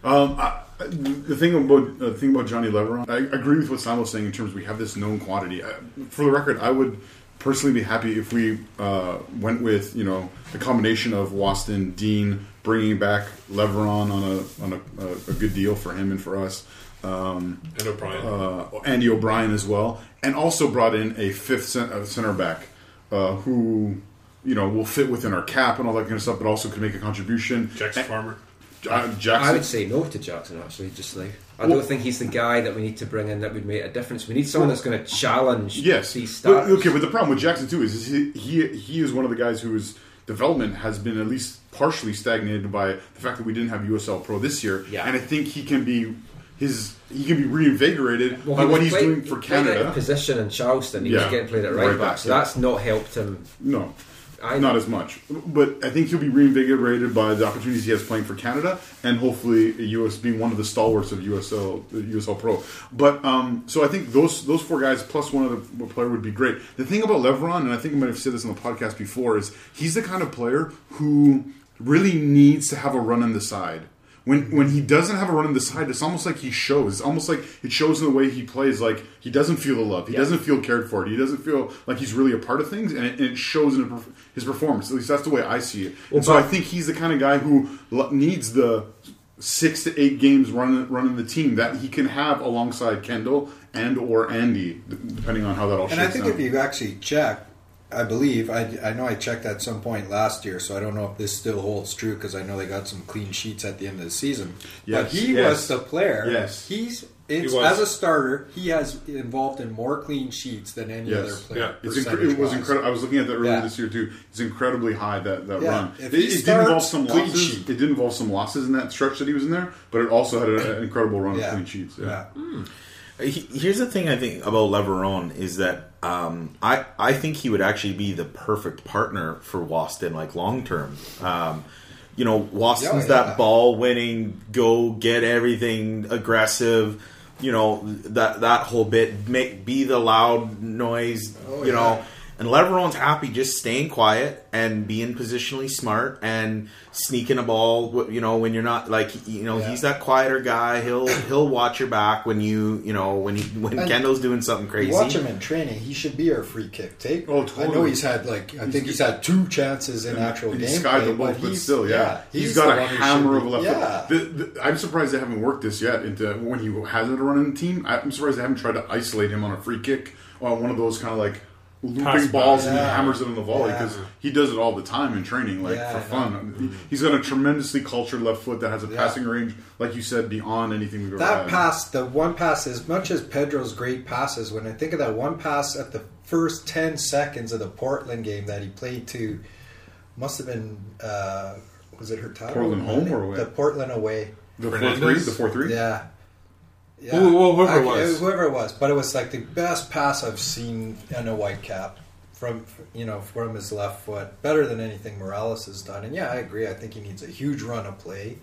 [0.03, 0.45] Um, I,
[0.79, 4.11] I- the thing about the thing about Johnny Leveron, I agree with what Simon was
[4.11, 5.63] saying in terms of we have this known quantity.
[5.63, 5.71] I,
[6.09, 6.99] for the record, I would
[7.39, 12.45] personally be happy if we uh, went with you know the combination of Waston, Dean,
[12.65, 16.35] bringing back Leveron on a on a, a, a good deal for him and for
[16.37, 16.65] us.
[17.03, 18.25] Um, And O'Brien.
[18.25, 22.67] uh, Andy O'Brien as well, and also brought in a fifth cent, uh, center back
[23.11, 24.01] uh, who
[24.43, 26.67] you know will fit within our cap and all that kind of stuff, but also
[26.69, 27.69] can make a contribution.
[27.75, 28.37] Jackson And- Farmer.
[28.89, 29.49] Uh, Jackson.
[29.49, 30.91] I would say no to Jackson actually.
[30.91, 33.41] Just like I Well- don't think he's the guy that we need to bring in
[33.41, 34.27] that would make a difference.
[34.27, 36.13] We need someone Well, that's going to challenge Yes.
[36.13, 39.11] these But- okay, but the problem with Jackson too is, is he, he he is
[39.11, 39.95] one of the guys whose
[40.27, 44.23] development has been at least partially stagnated by the fact that we didn't have USL
[44.23, 44.85] Pro this year.
[44.89, 45.05] Yeah.
[45.07, 46.15] And I think he can be
[46.57, 49.91] his he can be reinvigorated Well, by he what he's playing- doing for he Canada.
[49.91, 51.05] position in Charleston.
[51.05, 51.23] He Yeah.
[51.23, 52.37] was getting played at right, Right back, back, so yeah.
[52.39, 53.39] that's not helped him.
[53.59, 53.93] No.
[54.43, 58.03] I Not as much, but I think he'll be reinvigorated by the opportunities he has
[58.03, 62.35] playing for Canada, and hopefully US being one of the stalwarts of USL the USL
[62.39, 62.61] Pro.
[62.91, 65.57] But um, so I think those those four guys plus one other
[65.87, 66.57] player would be great.
[66.77, 68.97] The thing about Leveron, and I think I might have said this on the podcast
[68.99, 71.45] before, is he's the kind of player who
[71.79, 73.83] really needs to have a run on the side.
[74.23, 76.93] When when he doesn't have a run on the side, it's almost like he shows.
[76.93, 78.81] It's almost like it shows in the way he plays.
[78.81, 80.07] Like he doesn't feel the love.
[80.07, 80.19] He Yeah.
[80.21, 81.05] doesn't feel cared for.
[81.05, 83.75] He doesn't feel like he's really a part of things, and it, and it shows
[83.75, 84.03] in
[84.33, 84.89] his performance.
[84.89, 85.95] At least that's the way I see it.
[86.09, 87.69] Well, and so I think he's the kind of guy who
[88.11, 88.85] needs the
[89.37, 93.95] six to eight games running running the team that he can have alongside Kendall and
[93.99, 95.87] or Andy, depending on how that all.
[95.87, 96.31] and I think out.
[96.31, 97.45] if you actually check,
[97.91, 100.95] I believe I, I know I checked at some point last year, so I don't
[100.95, 103.77] know if this still holds true because I know they got some clean sheets at
[103.79, 104.55] the end of the season.
[104.85, 105.49] Yes, but he yes.
[105.51, 106.25] was the player.
[106.29, 106.67] Yes.
[106.67, 107.63] he's it's, was.
[107.65, 108.47] as a starter.
[108.53, 111.59] He has involved in more clean sheets than any other Yes, player.
[111.83, 112.87] yeah, it's incre- it was incredible.
[112.87, 113.61] I was looking at that earlier Yeah.
[113.61, 114.11] this year too.
[114.29, 115.91] It's incredibly high that that Yeah, run.
[115.99, 117.41] if It, he it did involve some clean losses.
[117.41, 117.69] sheet.
[117.69, 120.09] It did involve some losses in that stretch that he was in there, but it
[120.09, 121.45] also had a, an incredible run Yeah.
[121.47, 121.97] of clean sheets.
[121.99, 122.25] Yeah.
[122.25, 122.63] Hmm.
[123.19, 127.49] He- Here's the thing I think about Leveron is that um, I I think he
[127.49, 130.97] would actually be the perfect partner for Waston, like long term.
[131.21, 131.63] Um,
[132.15, 133.23] you know, Waston's Yeah, yeah.
[133.23, 137.01] that ball winning, go get everything aggressive.
[137.41, 141.35] You know that that whole bit, make be the loud noise.
[141.49, 141.73] Oh, you yeah.
[141.73, 142.05] know,
[142.37, 148.11] and Leveron's happy just staying quiet and being positionally smart and sneaking a ball.
[148.11, 149.69] You know, when you're not like you know Yeah.
[149.69, 150.81] he's that quieter guy.
[150.81, 154.41] He'll he'll watch your back when you you know when he, when And Kendall's doing
[154.41, 154.91] something crazy.
[154.91, 155.79] Watch him in training.
[155.79, 157.67] He should be our free kick take Oh, totally.
[157.67, 160.69] I know he's had like I think he's had two chances in actual And game
[160.69, 163.63] he skied them but but he's still, yeah, he's, he's got a hammer of left.
[163.65, 164.09] Yeah, foot.
[164.37, 166.03] The, the, I'm surprised they haven't worked this yet.
[166.05, 169.31] Into when he hasn't run in the team, I'm surprised they haven't tried to isolate
[169.31, 171.41] him on a free kick on one of those kind of like
[171.87, 172.95] looping Pass balls and Yeah.
[172.95, 173.83] hammers it on the volley Yeah.
[173.83, 176.55] because he does it all the time in training, like Yeah, for fun.
[176.59, 178.97] He- He's got a tremendously cultured left foot that has a Yeah.
[178.97, 181.47] passing range, like you said, beyond anything we've ever that had.
[181.49, 185.13] pass, the one pass, as much as Pedro's great passes, when I think of that
[185.15, 189.39] one pass at the first ten seconds of the Portland game that he played to,
[190.17, 191.55] must have been uh,
[191.99, 192.53] was it Hurtado?
[192.53, 193.37] Portland home or away?
[193.37, 194.31] The Portland away.
[194.59, 195.73] the four three, the four three.
[195.73, 196.03] Yeah.
[197.01, 197.11] Yeah.
[197.19, 198.19] Who- well, whoever it was.
[198.19, 201.61] whoever it was, but it was like the best pass I've seen in a white
[201.61, 201.97] cap
[202.33, 206.03] from you know from his left foot, better than anything Morales has done.
[206.05, 206.67] And yeah, I agree.
[206.67, 208.37] I think he needs a huge run of play,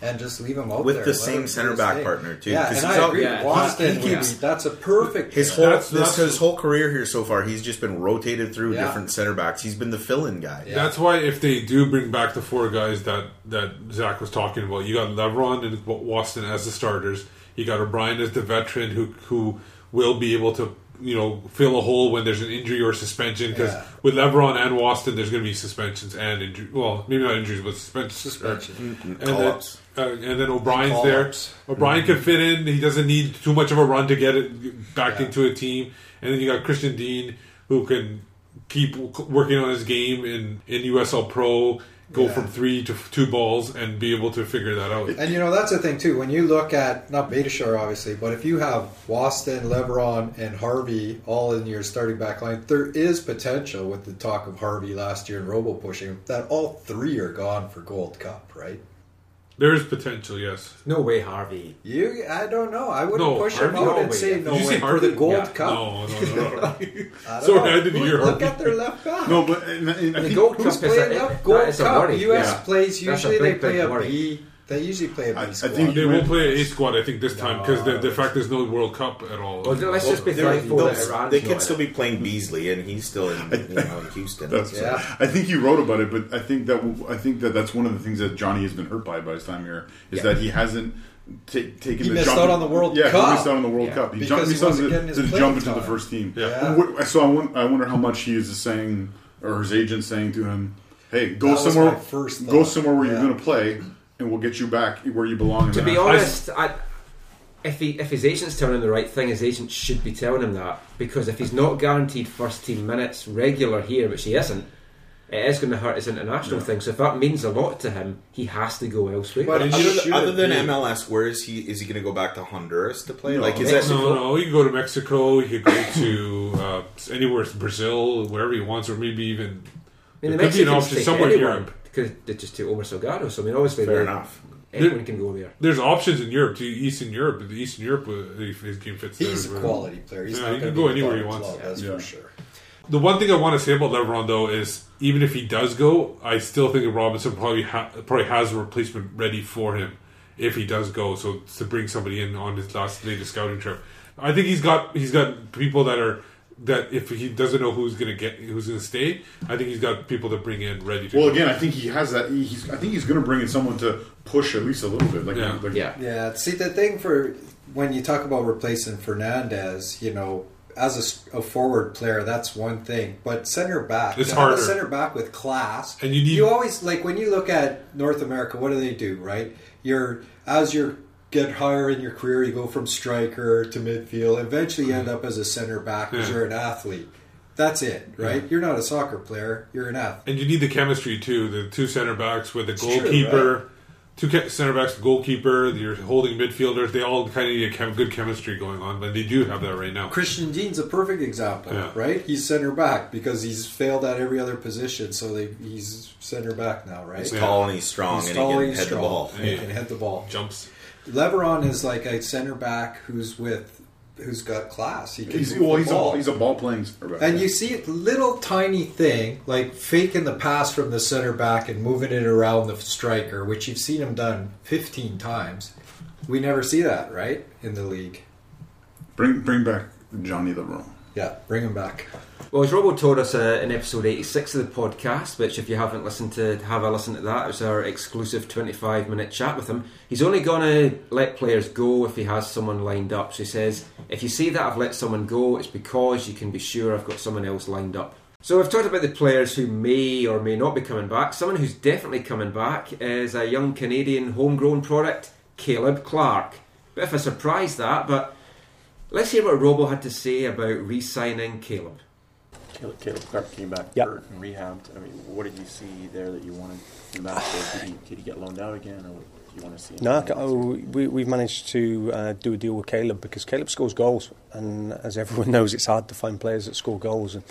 [0.00, 1.04] and just leave him out With there.
[1.04, 2.04] the same center back thing.
[2.04, 3.22] partner, too, Yeah, 'cause and I out- agree.
[3.22, 5.32] yeah, Boston he keeps- be that's a perfect.
[5.34, 5.56] His pair.
[5.56, 8.74] whole That's- this, that's- his whole career here so far, he's just been rotated through
[8.74, 8.86] Yeah.
[8.86, 9.62] different center backs.
[9.62, 10.64] He's been the fill-in guy.
[10.66, 10.74] Yeah.
[10.74, 14.64] That's why if they do bring back the four guys that that Zach was talking
[14.64, 17.24] about, you got Leveron and Waston as the starters.
[17.56, 19.60] You got O'Brien as the veteran who who
[19.92, 23.50] will be able to you know fill a hole when there's an injury or suspension.
[23.50, 23.84] Because Yeah.
[24.02, 26.68] with Leveron and Waston, there's going to be suspensions and injury.
[26.72, 28.14] Well, maybe not injuries, but suspensions.
[28.34, 28.96] Suspension.
[29.20, 29.60] And then,
[29.98, 31.22] uh, and then O'Brien's there.
[31.24, 31.54] Call-ups.
[31.68, 32.66] O'Brien can fit in.
[32.66, 35.26] He doesn't need too much of a run to get it back Yeah.
[35.26, 35.92] into a team.
[36.22, 37.34] And then you got Christian Dean
[37.68, 38.22] who can
[38.68, 41.80] keep working on his game in, in USL Pro,
[42.12, 42.32] go Yeah.
[42.32, 45.08] from three to two balls, and be able to figure that out.
[45.10, 46.18] And you know that's the thing too.
[46.18, 51.20] When you look at not Beitashour obviously, but if you have Waston, Leveron, and Harvey
[51.26, 55.28] all in your starting back line, there is potential with the talk of Harvey last
[55.28, 58.80] year and Robo pushing that all three are gone for Gold Cup, right?
[59.62, 60.74] There is potential, yes.
[60.86, 61.76] No way, Harvey.
[61.84, 62.88] You, I don't know.
[62.90, 64.16] I wouldn't No, push him Harvey, out no and way.
[64.16, 65.06] say Did no you say way for Harvey?
[65.08, 65.46] the Gold Yeah.
[65.60, 65.70] Cup.
[65.72, 66.66] No, no, no, no.
[66.66, 67.76] I don't Sorry, know.
[67.78, 68.44] I didn't Look- hear Look Harvey.
[68.50, 69.28] at their left back.
[69.28, 71.68] No, but and, and I The think Gold Who's Cup is playing a, up Gold
[71.68, 71.96] is a Cup?
[72.02, 72.16] worry.
[72.22, 72.46] U.S.
[72.48, 72.60] Yeah.
[72.64, 74.08] plays That's a usually they big, play big a worry.
[74.08, 74.46] B.
[74.72, 75.70] They usually play a B I- I squad.
[75.72, 78.34] I think They won't play A squad, I think, this time because the, the fact
[78.34, 79.62] there's no World Cup at all.
[79.62, 82.22] Well, let's just be They're- thankful they'll- that Iran's they not could still be playing
[82.22, 84.48] Beasley, and he's still in, you know, in Houston.
[84.50, 84.94] That's, Yeah.
[85.20, 87.86] I think he wrote about it, but I think that I think that that's one
[87.86, 90.22] of the things that Johnny has been hurt by by his time here is Yeah.
[90.32, 90.94] that he hasn't
[91.46, 92.40] ta- taken He the missed jump.
[92.40, 93.26] out on the World yeah, Cup.
[93.26, 93.94] he missed out on the World Yeah.
[93.94, 94.14] Cup.
[94.14, 95.86] He Because jumped, he missed out wasn't the, getting his the playing jump into the
[95.86, 96.32] first team.
[96.36, 96.72] Yeah.
[96.74, 99.10] And wh- So I, won- I wonder how much he is saying,
[99.42, 100.74] or his agent saying to him,
[101.10, 103.12] "Hey, go That somewhere, first go somewhere where Yeah.
[103.12, 103.80] you're going to play,
[104.22, 106.74] and we'll get you back where you belong." in To the be honest, I,
[107.64, 110.42] if he if his agent's telling him the right thing, his agent should be telling
[110.42, 114.64] him that because if he's not guaranteed first team minutes regular here, which he isn't,
[115.28, 116.64] it is going to hurt his international Yeah.
[116.66, 116.80] thing.
[116.80, 119.46] So if that means a lot to him, he has to go elsewhere.
[119.46, 120.56] But Other, than- should other than be.
[120.56, 121.60] MLS, where is he?
[121.60, 123.36] Is he going to go back to Honduras to play?
[123.36, 123.96] No, like, is Mexico.
[123.96, 125.40] that No, no, he could go to Mexico.
[125.40, 129.62] He could go to uh, anywhere, Brazil, wherever he wants, or maybe even
[130.22, 131.70] I mean, the there could be an option somewhere in Europe.
[131.92, 133.30] Because they just take Omar Salgado.
[133.30, 134.40] So I mean, obviously, fair enough?
[134.72, 135.52] anyone can go there.
[135.60, 137.46] There's options in Europe to Eastern Europe.
[137.46, 139.18] The Eastern Europe, uh, if his game fits.
[139.18, 139.60] He's a there.
[139.60, 140.24] quality player.
[140.24, 141.52] He's Yeah, not he going can to go anywhere he wants.
[141.56, 141.92] That's Yeah.
[141.96, 142.30] for sure.
[142.88, 145.74] The one thing I want to say about Leveron though is even if he does
[145.74, 149.92] go, I still think that Robinson probably ha- probably has a replacement ready for him
[150.38, 151.14] if he does go.
[151.14, 153.78] So to bring somebody in on his last latest scouting trip,
[154.18, 156.22] I think he's got he's got people that are
[156.64, 159.68] that if he doesn't know who's going to get who's going to stay, I think
[159.70, 161.16] he's got people to bring in ready to.
[161.16, 161.32] Well, go.
[161.32, 162.30] again, I think he has that.
[162.30, 165.08] He's, I think he's going to bring in someone to push at least a little
[165.08, 165.24] bit.
[165.26, 165.58] Like, Yeah.
[165.62, 165.94] like Yeah.
[166.00, 167.34] Yeah, see the thing for
[167.74, 170.46] when you talk about replacing Fernandez, you know,
[170.76, 173.16] as a forward player, that's one thing.
[173.24, 174.62] But center back, It's to have a harder.
[174.62, 178.22] center back with class, And you need- you always like when you look at North
[178.22, 178.56] America.
[178.56, 179.16] What do they do?
[179.16, 180.98] Right, you're as you
[181.32, 184.38] get higher in your career, you go from striker to midfield.
[184.40, 185.16] Eventually, you end mm-hmm.
[185.16, 186.36] up as a center back because Yeah.
[186.36, 187.08] you're an athlete.
[187.56, 188.48] That's it, right?
[188.50, 189.68] You're not a soccer player.
[189.72, 190.22] You're an athlete.
[190.26, 191.48] And you need the chemistry too.
[191.50, 193.70] The two center backs with the true, goalkeeper,
[194.16, 196.92] two center backs, the goalkeeper, your holding midfielders.
[196.92, 199.60] They all kind of need a chem- good chemistry going on, but they do have
[199.60, 200.08] that right now.
[200.08, 201.90] Christian Dean's a perfect example, Yeah.
[201.94, 202.22] right?
[202.26, 206.86] He's center back because he's failed at every other position, so they, he's center back
[206.86, 207.18] now, right?
[207.18, 207.40] He's Yeah.
[207.40, 209.02] tall and he's strong, He's and tall he can he's head the strong.
[209.02, 209.32] ball.
[209.38, 210.26] He can head the ball.
[210.30, 210.68] Jumps.
[211.08, 213.80] Leveron is like a center back who's with,
[214.16, 215.16] who's got class.
[215.16, 216.84] He can he's well, he's a he's a ball playing.
[216.84, 217.22] center back.
[217.22, 221.68] and you see a little tiny thing like faking the pass from the center back
[221.68, 225.72] and moving it around the striker, which you've seen him done 15 times.
[226.28, 228.22] We never see that, right, in the league.
[229.16, 229.86] bring bring back
[230.22, 230.91] Johnny Leveron.
[231.14, 232.06] Yeah, bring him back.
[232.50, 235.76] Well, as Robo told us uh, in episode 86 of the podcast, which if you
[235.76, 237.44] haven't listened to, have a listen to that.
[237.44, 239.84] It was our exclusive 25 minute chat with him.
[240.08, 243.32] He's only going to let players go if he has someone lined up.
[243.32, 246.50] So he says, if you see that I've let someone go, it's because you can
[246.50, 248.16] be sure I've got someone else lined up.
[248.42, 251.32] So we've talked about the players who may or may not be coming back.
[251.32, 256.54] Someone who's definitely coming back is a young Canadian homegrown product, Caleb Clark.
[256.94, 258.36] Bit of a surprise that, but
[259.12, 261.98] let's hear what Robo had to say about re-signing Caleb.
[262.74, 264.06] Caleb, Caleb Clark came back Yep.
[264.06, 264.96] hurt and rehabbed.
[264.96, 266.80] I mean, what did you see there that you wanted
[267.14, 267.78] him back for?
[267.78, 270.00] Did he, did he get loaned out again, or do you want to see him?
[270.02, 273.94] No, oh, we, we've managed to uh, do a deal with Caleb because Caleb scores
[273.94, 277.34] goals, and as everyone knows, it's hard to find players that score goals.
[277.34, 277.44] And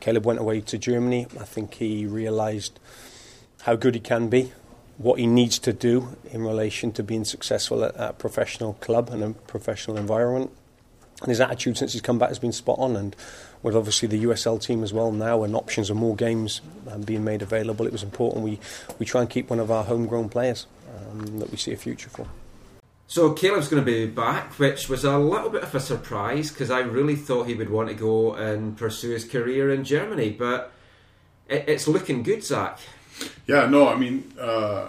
[0.00, 1.26] Caleb went away to Germany.
[1.40, 2.78] I think he realised
[3.62, 4.52] how good he can be,
[4.98, 9.08] what he needs to do in relation to being successful at, at a professional club
[9.10, 10.50] and a professional environment.
[11.24, 12.96] And his attitude since he's come back has been spot on.
[12.96, 13.16] And
[13.62, 16.60] with obviously the USL team as well now, and options of more games
[16.90, 18.60] um, being made available, it was important we,
[18.98, 20.66] we try and keep one of our homegrown players
[20.96, 22.28] um, that we see a future for.
[23.06, 26.70] So Caleb's going to be back, which was a little bit of a surprise because
[26.70, 30.72] I really thought he would want to go and pursue his career in Germany, but
[31.48, 32.78] it, it's looking good, Zach.
[33.46, 34.88] Yeah, no, I mean, uh,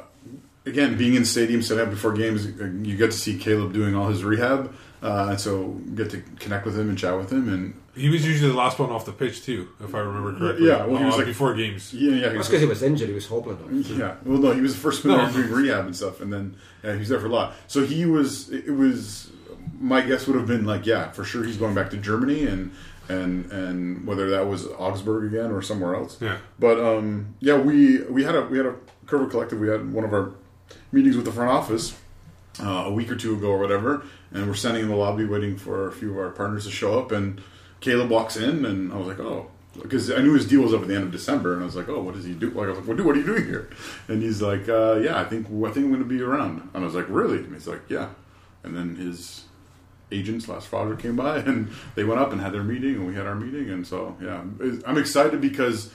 [0.65, 3.73] again, being in the stadium, setting up before games, uh, you get to see Caleb
[3.73, 4.73] doing all his rehab,
[5.05, 8.25] uh, and so get to connect with him and chat with him, and He was
[8.25, 10.67] usually the last one off the pitch too, if I remember correctly.
[10.67, 11.93] Yeah, well, he was Uh, like- before games.
[11.93, 13.57] yeah, yeah, That's because he was injured, he was hobbling.
[14.01, 14.15] yeah.
[14.25, 15.31] Well, no, he was the first one No.
[15.31, 17.53] doing rehab and stuff, and then yeah, he was there for a lot.
[17.67, 18.49] So he was.
[18.51, 19.29] It was.
[19.79, 22.71] My guess would have been like, yeah, for sure, he's going back to Germany, and
[23.09, 26.17] and and whether that was Augsburg again or somewhere else.
[26.21, 26.37] Yeah.
[26.59, 27.07] But um,
[27.39, 28.75] yeah, we we had a we had a
[29.05, 29.59] Curva Collective.
[29.59, 30.31] We had one of our
[30.91, 31.93] meetings with the front office
[32.61, 35.57] uh, a week or two ago or whatever, and we're standing in the lobby waiting
[35.57, 37.11] for a few of our partners to show up.
[37.11, 37.41] And
[37.81, 39.47] Caleb walks in, and I was like, "Oh,
[39.81, 41.75] because I knew his deal was up at the end of December, and I was
[41.75, 43.25] like, "Oh, what does he do?" Like, I was like, "What, do- what are you
[43.25, 43.69] doing here?"
[44.07, 46.83] And he's like, uh, "Yeah, I think I think I'm going to be around." And
[46.83, 48.09] I was like, "Really?" And he's like, "Yeah."
[48.63, 49.43] And then his
[50.11, 53.15] agent slash father came by, and they went up and had their meeting, and we
[53.15, 54.41] had our meeting, and so yeah,
[54.85, 55.91] I'm excited because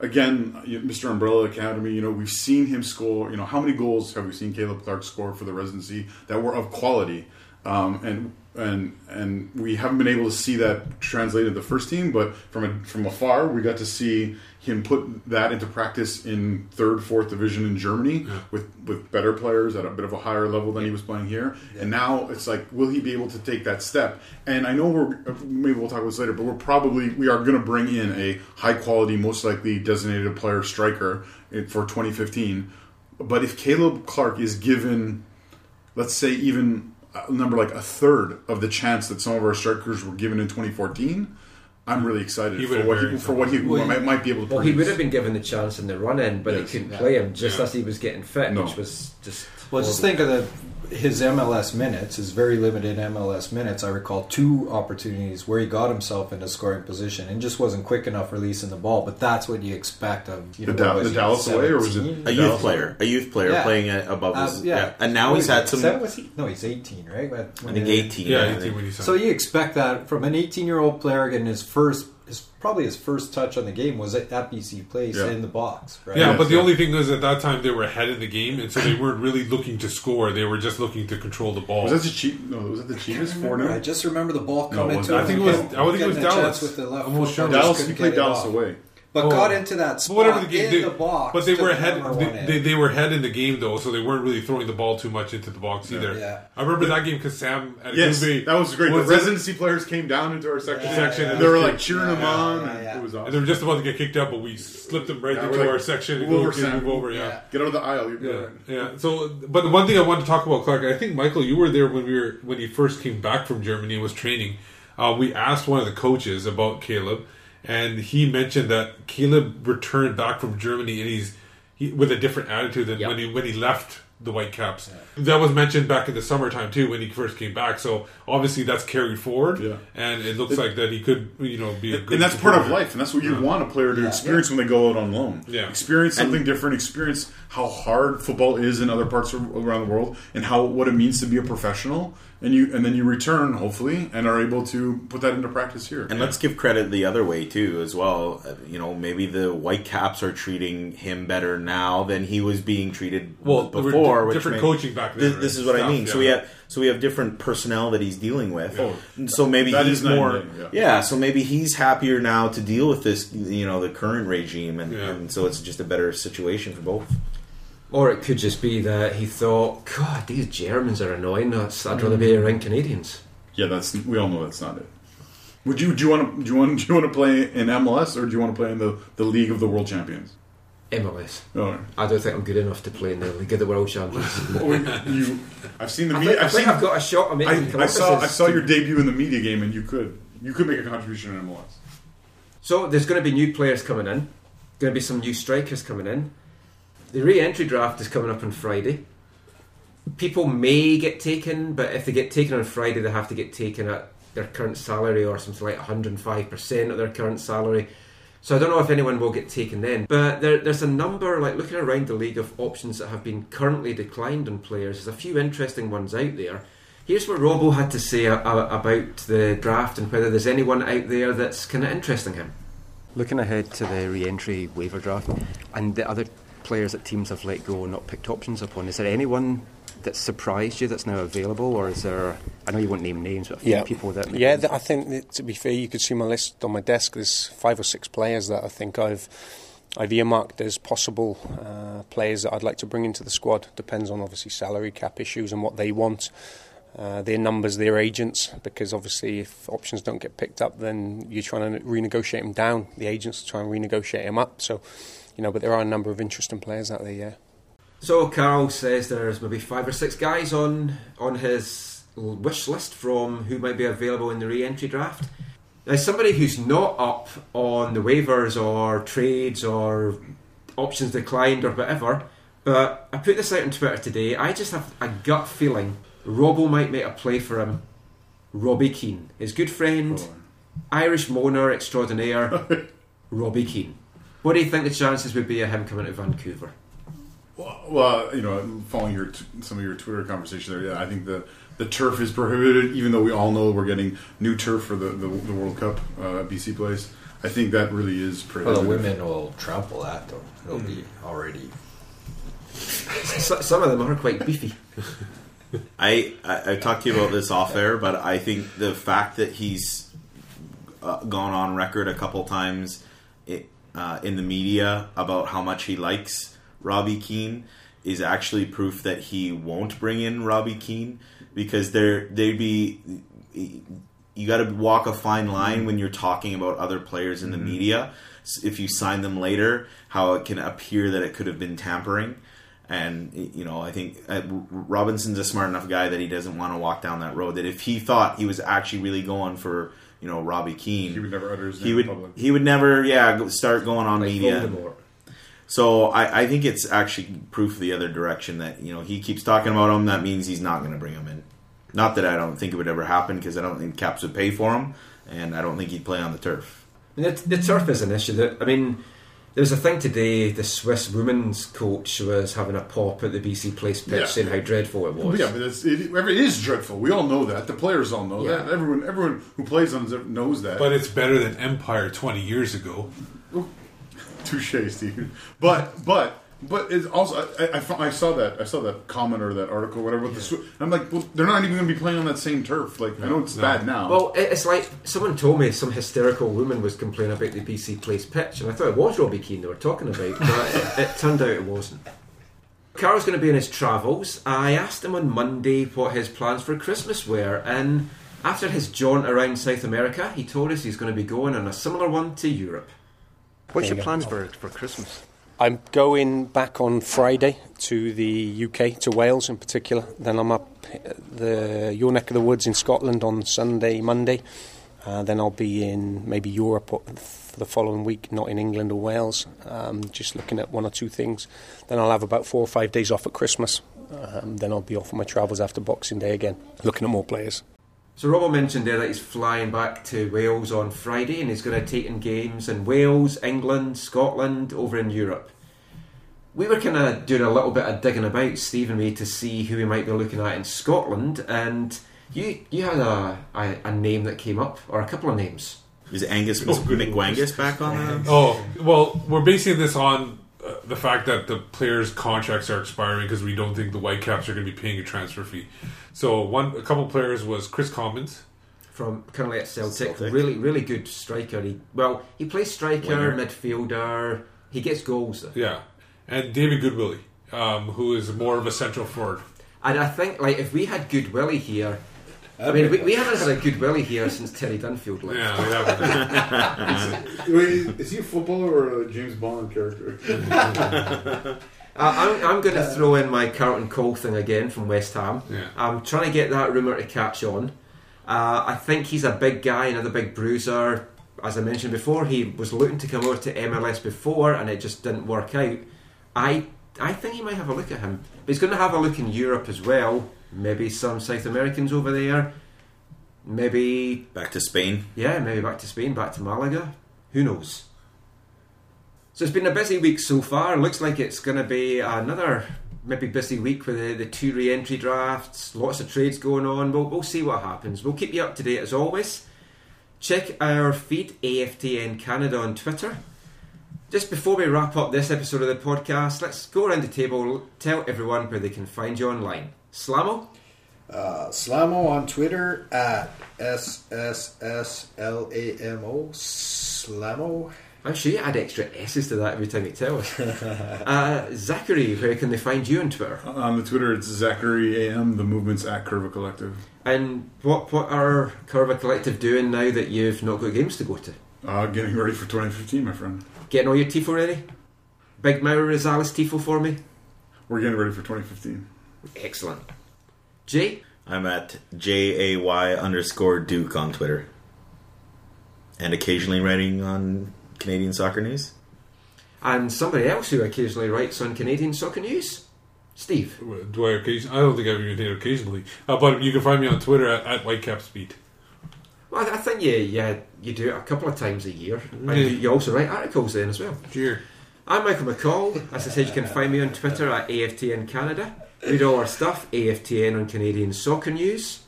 [0.00, 1.10] again, Mr.
[1.10, 3.30] Umbrella Academy, you know, we've seen him score.
[3.30, 6.42] You know, how many goals have we seen Caleb Clark score for the residency that
[6.42, 7.26] were of quality?
[7.64, 11.88] Um, and and and we haven't been able to see that translated to the first
[11.88, 16.26] team, but from a, from afar, we got to see him put that into practice
[16.26, 20.18] in third, fourth division in Germany with with better players at a bit of a
[20.18, 21.56] higher level than he was playing here.
[21.78, 24.20] And now it's like, will he be able to take that step?
[24.46, 27.38] And I know we're maybe we'll talk about this later, but we're probably we are
[27.38, 31.24] going to bring in a high quality, most likely designated player striker
[31.68, 32.70] for 2015.
[33.18, 35.24] But if Caleb Clark is given,
[35.94, 39.54] let's say even a number like a third of the chance that some of our
[39.54, 41.36] strikers were given in 2014.
[41.90, 44.46] I'm really excited He for what he, for what he Well, might, might be able
[44.46, 44.54] to.
[44.54, 46.70] Well, he would have been given the chance in the run in, but Yes.
[46.72, 46.98] they couldn't Yeah.
[46.98, 47.64] play him just Yeah.
[47.64, 48.62] as he was getting fit, No.
[48.62, 49.46] which was just.
[49.70, 50.44] Well, just think of the
[50.90, 53.84] his MLS minutes, his very limited MLS minutes.
[53.84, 57.84] I recall two opportunities where he got himself in a scoring position and just wasn't
[57.84, 59.02] quick enough releasing the ball.
[59.04, 61.76] But that's what you expect of you The know, Dal- what the Dallas away, or
[61.76, 63.62] was it A youth player, a youth player Yeah.
[63.62, 64.76] playing at above Uh, his, yeah.
[64.76, 64.90] yeah.
[64.98, 65.78] and now he's had some.
[65.78, 66.28] Seven- was he?
[66.36, 67.30] No, he's eighteen, right?
[67.30, 68.26] When- I think 18.
[68.26, 68.90] Yeah, 18 when he.
[68.90, 73.34] So you expect that from an eighteen-year-old player getting his first, his probably his first
[73.34, 75.30] touch on the game was at, at BC Place Yeah.
[75.30, 76.16] in the box, right?
[76.16, 78.60] Yeah, but the only thing is at that time they were ahead in the game,
[78.60, 80.30] and so they weren't really looking to score.
[80.30, 81.84] They were just looking to control the ball.
[81.84, 82.38] Was that the cheap?
[82.48, 83.72] No, was that the cheapest four remember.
[83.72, 85.06] I just remember the ball coming it wasn't.
[85.06, 85.24] to him.
[85.24, 86.62] I think it was- I think it was getting a chance Dallas.
[86.62, 87.46] with the left Almost foot, sure.
[87.48, 88.76] but just Dallas- couldn't he played Dallas away.
[89.12, 89.30] But Oh.
[89.30, 91.32] got into that But spot whatever the game, in they, the box.
[91.32, 92.04] but they were the ahead.
[92.18, 94.72] They, they, they were ahead in the game though, so they weren't really throwing the
[94.72, 96.16] ball too much into the box either.
[96.16, 96.42] Yeah.
[96.56, 98.92] I remember that game because Sam at Yes, Gouvet that was great.
[98.92, 101.58] was the in- residency players came down into our section, section, and and they were
[101.58, 102.60] like kept- cheering them yeah, on.
[102.66, 102.98] yeah, yeah.
[102.98, 103.32] It was And awesome.
[103.34, 105.58] they were just about to get kicked out, but we slipped them right Yeah, into
[105.58, 107.10] like, our section and move go over, okay, move over.
[107.10, 107.40] Yeah.
[107.50, 108.10] Get out of the aisle.
[108.10, 108.50] You're Yeah, good.
[108.68, 108.88] yeah.
[108.96, 111.56] So, but the one thing I wanted to talk about Clark, I think Michael, you
[111.56, 114.56] were there when we were when he first came back from Germany and was training.
[114.96, 117.22] Uh, we asked one of the coaches about Caleb,
[117.64, 121.36] and he mentioned that Caleb returned back from Germany and he's
[121.74, 124.90] he, with a different attitude than when he when he left the Whitecaps.
[125.16, 127.78] That was mentioned back in the summertime too when he first came back.
[127.78, 129.76] So obviously that's carried forward, Yeah.
[129.94, 132.36] and it looks It- like that he could you know be a good and that's
[132.36, 133.40] part of life, and that's what you Yeah.
[133.40, 134.08] want a player to Yeah.
[134.08, 135.42] experience when they go out on loan.
[135.48, 135.68] Yeah.
[135.70, 136.74] experience And- something different.
[136.74, 140.86] Experience how hard football is in other parts of, around the world, and how what
[140.86, 142.14] it means to be a professional.
[142.42, 145.88] And you and then you return hopefully, and are able to put that into practice
[145.88, 146.06] here.
[146.08, 148.42] And let's give credit the other way too, as well.
[148.46, 152.92] Uh, You know, maybe the Whitecaps are treating him better now than he was being
[152.92, 154.20] treated Well, before.
[154.20, 156.06] di- which different may- coaching back then, This, this is what I Stuff, mean.
[156.06, 158.78] So we have so we have different personnel that he's dealing with.
[159.18, 160.32] And so maybe that he's is night and more.
[160.38, 160.68] day, yeah.
[160.72, 161.00] yeah.
[161.02, 163.30] so maybe he's happier now to deal with this.
[163.34, 167.12] You know, the current regime, and, and so it's just a better situation for both.
[167.92, 171.50] Or it could just be that he thought, God, these Germans are annoying.
[171.50, 172.42] That's- I'd rather be mm.
[172.42, 173.22] around Canadians.
[173.54, 174.86] Yeah, that's we all know that's not it.
[175.66, 177.66] Would you do you want to do you want do you want to play in
[177.66, 180.34] MLS or do you want to play in the, the League of the World Champions?
[180.92, 181.42] MLS.
[181.54, 183.88] Oh, I don't think I'm good enough to play in the League of the World
[183.88, 184.26] Champions.
[185.06, 185.38] You,
[185.78, 186.34] I've seen the I media.
[186.34, 188.18] think- I I've think seen, I've got a shot I, I saw.
[188.18, 190.82] I saw your debut in the media game, and you could you could make a
[190.82, 191.62] contribution in MLS.
[192.60, 194.28] So there's going to be new players coming in.
[194.78, 196.32] Going to be some new strikers coming in.
[197.12, 199.04] The re-entry draft is coming up on Friday.
[200.16, 203.52] People may get taken, but if they get taken on Friday, they have to get
[203.52, 207.88] taken at their current salary or something like 105% of their current salary.
[208.42, 210.06] So I don't know if anyone will get taken then.
[210.08, 213.44] But there, there's a number, like looking around the league, of options that have been
[213.50, 215.04] currently declined on players.
[215.04, 216.62] There's a few interesting ones out there.
[217.06, 221.32] Here's what Robo had to say about the draft and whether there's anyone out there
[221.32, 222.52] that's kind of interesting him.
[223.16, 225.28] Looking ahead to the re-entry waiver draft
[225.74, 226.24] and the other
[226.64, 229.62] players that teams have let go and not picked options upon, is there anyone
[230.02, 232.36] that surprised you that's now available, or is there?
[232.66, 234.56] I know you won't name names, but a few Yeah, people that yeah.
[234.56, 237.14] th- I think that, to be fair, you could see my list on my desk.
[237.14, 239.28] There's five or six players that I think I've
[239.98, 243.66] I've earmarked as possible uh, players that I'd like to bring into the squad.
[243.76, 246.30] Depends on obviously salary cap issues and what they want.
[246.98, 251.42] Uh, their numbers, their agents, because obviously if options don't get picked up, then you're
[251.42, 252.86] trying to renegotiate them down.
[252.96, 254.60] The agents try and renegotiate them up.
[254.60, 254.80] So,
[255.36, 257.12] you know, but there are a number of interesting players out there.
[257.12, 257.34] Yeah.
[258.00, 263.44] So Carl says there's maybe five or six guys on on his wish list from
[263.44, 265.28] who might be available in the re-entry draft.
[265.86, 270.18] Now, somebody who's not up on the waivers or trades or
[270.76, 272.24] options declined or whatever,
[272.64, 274.36] but I put this out on Twitter today.
[274.36, 277.82] I just have a gut feeling Robbo might make a play for him.
[278.52, 280.22] Robbie Keane, his good friend,
[280.90, 282.88] Irish moaner extraordinaire.
[283.30, 283.96] Robbie Keane.
[284.42, 286.72] What do you think the chances would be of him coming to Vancouver?
[287.56, 291.06] Well, well, you know, following your t- some of your Twitter conversation there, yeah, I
[291.06, 291.44] think the
[291.76, 292.92] the turf is prohibited.
[292.96, 296.00] Even though we all know we're getting new turf for the the, the World Cup,
[296.18, 297.12] uh, BC Place.
[297.42, 298.84] I think that really is Well, prohibited.
[298.84, 300.42] the women will trample that though.
[300.66, 301.70] It'll be already.
[302.74, 304.74] S- Some of them are quite beefy.
[305.98, 309.36] I, I I've talked to you about this off air, but I think the fact
[309.36, 310.10] that he's
[311.02, 313.04] uh, gone on record a couple times
[313.48, 313.64] i
[313.94, 317.64] uh, in the media about how much he likes Robbie Keane
[318.04, 321.20] is actually proof that he won't bring in Robbie Keane
[321.54, 323.00] because there they'd be
[324.34, 327.58] you got to walk a fine line when you're talking about other players in the
[327.58, 328.12] media.
[328.64, 332.36] If you sign them later, how it can appear that it could have been tampering.
[332.88, 336.72] And you know, I think uh, Robinson's a smart enough guy that he doesn't want
[336.72, 337.56] to walk down that road.
[337.56, 341.18] That if he thought he was actually really going for you know Robbie Keane, he
[341.18, 342.32] would never utter his name he would in public.
[342.36, 344.60] he would never yeah start going on Like media.
[344.60, 344.94] Voldemort.
[345.66, 349.42] So I, I think it's actually proof the other direction that you know he keeps
[349.42, 350.06] talking about him.
[350.06, 351.44] That means he's not going to bring him in.
[351.92, 354.34] Not that I don't think it would ever happen because I don't think Caps would
[354.34, 354.94] pay for him,
[355.28, 356.86] and I don't think he'd play on the turf.
[357.16, 358.32] I the, the turf is an issue.
[358.34, 359.02] That I mean,
[359.54, 360.52] there was a thing today.
[360.52, 364.26] The Swiss women's coach was having a pop at the BC Place pitch, Yeah.
[364.26, 365.38] saying how dreadful it was.
[365.40, 366.98] Yeah, but it's, it, it is dreadful.
[366.98, 367.66] We all know that.
[367.66, 368.58] The players all know Yeah.
[368.58, 368.68] that.
[368.70, 370.78] Everyone, everyone who plays on it knows that.
[370.78, 373.10] But it's better than Empire 20 years ago.
[374.44, 375.30] Touche, Steve.
[375.60, 379.54] But but but it's also I, I, I saw that I saw that comment or
[379.54, 380.22] that article or whatever.
[380.24, 382.24] With the, Swi- and I'm like, well, they're not even going to be playing on
[382.26, 383.00] that same turf.
[383.00, 383.62] Like I know it's No.
[383.62, 384.08] bad now.
[384.10, 388.26] Well, it's like someone told me some hysterical woman was complaining about the BC Place
[388.26, 391.16] pitch, and I thought it was Robbie Keane they were talking about, but it, it
[391.18, 392.00] turned out it wasn't.
[392.94, 394.42] Carl's going to be on his travels.
[394.44, 398.10] I asked him on Monday what his plans for Christmas were, and
[398.44, 401.66] after his jaunt around South America, he told us he's going to be going on
[401.66, 402.90] a similar one to Europe.
[403.72, 405.22] What's your plans for, for Christmas?
[405.62, 410.06] I'm going back on Friday to the UK, to Wales in particular.
[410.18, 410.66] Then I'm up
[411.36, 414.40] the your neck of the woods in Scotland on Sunday, Monday.
[415.04, 419.00] Uh, then I'll be in maybe Europe for the following week, not in England or
[419.00, 419.46] Wales.
[419.66, 421.46] Um, just looking at one or two things.
[421.88, 423.82] Then I'll have about four or five days off at Christmas.
[424.10, 427.24] Um, then I'll be off on my travels after Boxing Day again, looking at more
[427.24, 427.62] players.
[428.20, 431.80] So Robbo mentioned there that he's flying back to Wales on Friday and he's going
[431.80, 435.50] to take in games in Wales, England, Scotland, over in Europe.
[436.54, 439.24] We were kind of doing a little bit of digging about, Steve and me, to
[439.24, 441.98] see who we might be looking at in Scotland, and
[442.34, 445.80] you you had a, a, a name that came up, or a couple of names.
[446.12, 448.26] Is Angus Oh, good McWangus back on that?
[448.30, 453.22] Oh, well, we're basing this on uh, the fact that the players' contracts are expiring
[453.22, 455.68] because we don't think the Whitecaps are going to be paying a transfer fee.
[456.12, 458.42] So, one, a couple players was Kris Commons.
[458.92, 460.32] From currently at Celtic, Celtic.
[460.32, 461.62] really really good striker.
[461.62, 463.32] He well he plays striker, Winger.
[463.36, 464.42] midfielder.
[464.70, 465.42] He gets goals.
[465.42, 465.52] Though.
[465.54, 465.80] Yeah.
[466.28, 469.40] And David Goodwillie, um, who is more of a central forward.
[469.82, 471.98] And I think like if we had Good Willie here,
[472.58, 475.38] I mean we, we haven't had a Good Willie here since Terry Dunfield left.
[475.38, 477.48] Yeah, we haven't.
[477.54, 480.18] Wait, is he a footballer or a James Bond character?
[481.96, 485.42] Uh, I'm, I'm going to throw in my Carlton Cole thing again from West Ham.
[485.50, 485.68] Yeah.
[485.76, 487.70] I'm trying to get that rumour to catch on.
[488.26, 491.08] Uh, I think he's a big guy, another big bruiser.
[491.42, 494.80] As I mentioned before, he was looking to come over to MLS before, and it
[494.80, 495.78] just didn't work out.
[496.36, 496.66] I
[497.00, 498.22] I think he might have a look at him.
[498.44, 500.28] But he's going to have a look in Europe as well.
[500.52, 502.52] Maybe some South Americans over there.
[503.44, 505.06] Maybe Back to Spain.
[505.16, 506.94] yeah, maybe back to Spain, back to Malaga.
[507.32, 507.84] Who knows?
[509.40, 510.76] So it's been a busy week so far.
[510.76, 512.66] Looks like it's going to be another
[513.06, 515.74] maybe busy week with the, the two re-entry drafts.
[515.74, 516.92] Lots of trades going on.
[516.92, 518.04] We'll, we'll see what happens.
[518.04, 519.46] We'll keep you up to date as always.
[520.18, 523.16] Check our feed, AFTN Canada on Twitter.
[524.10, 527.66] Just before we wrap up this episode of the podcast, let's go around the table,
[527.78, 529.70] tell everyone where they can find you online.
[529.90, 530.48] Slamo?
[531.08, 536.28] Uh, Slamo on Twitter at S S S L A M O.
[536.30, 537.72] Slamo.
[538.04, 540.40] I'm sure you add extra S's to that every time you tell us.
[540.40, 543.40] uh, Zachary, where can they find you on Twitter?
[543.44, 545.36] On the Twitter, it's Zachary AM.
[545.36, 546.76] The movement's at Curva Collective.
[547.04, 551.16] And what what are Curva Collective doing now that you've not got games to go
[551.16, 551.34] to?
[551.66, 553.44] Uh, getting ready for 2015, my friend.
[553.68, 554.62] Getting all your tifo ready?
[555.42, 556.96] Big Mauro Rosales tifo for me?
[557.68, 558.86] We're getting ready for 2015.
[559.36, 559.82] Excellent.
[560.64, 561.02] Jay?
[561.26, 564.48] I'm at J A Y underscore Duke on Twitter.
[565.98, 568.72] And occasionally writing on Canadian Soccer News.
[569.62, 572.66] And somebody else who occasionally writes on Canadian Soccer News?
[573.14, 573.58] Steve.
[573.92, 574.50] Do I occasion?
[574.52, 575.84] I don't think I've even did occasionally.
[576.08, 578.30] Uh, but you can find me on Twitter at, at WhiteCapsBeat.
[579.30, 582.00] Well, I I think you, you you do it a couple of times a year.
[582.12, 582.34] And Yeah.
[582.36, 583.96] you, you also write articles then as well.
[584.12, 584.42] Cheer.
[584.86, 585.92] I'm Michael McColl.
[585.92, 588.54] As I said, you can find me on Twitter at AFTN Canada.
[588.86, 591.80] Read all our stuff, AFTN on Canadian Soccer News,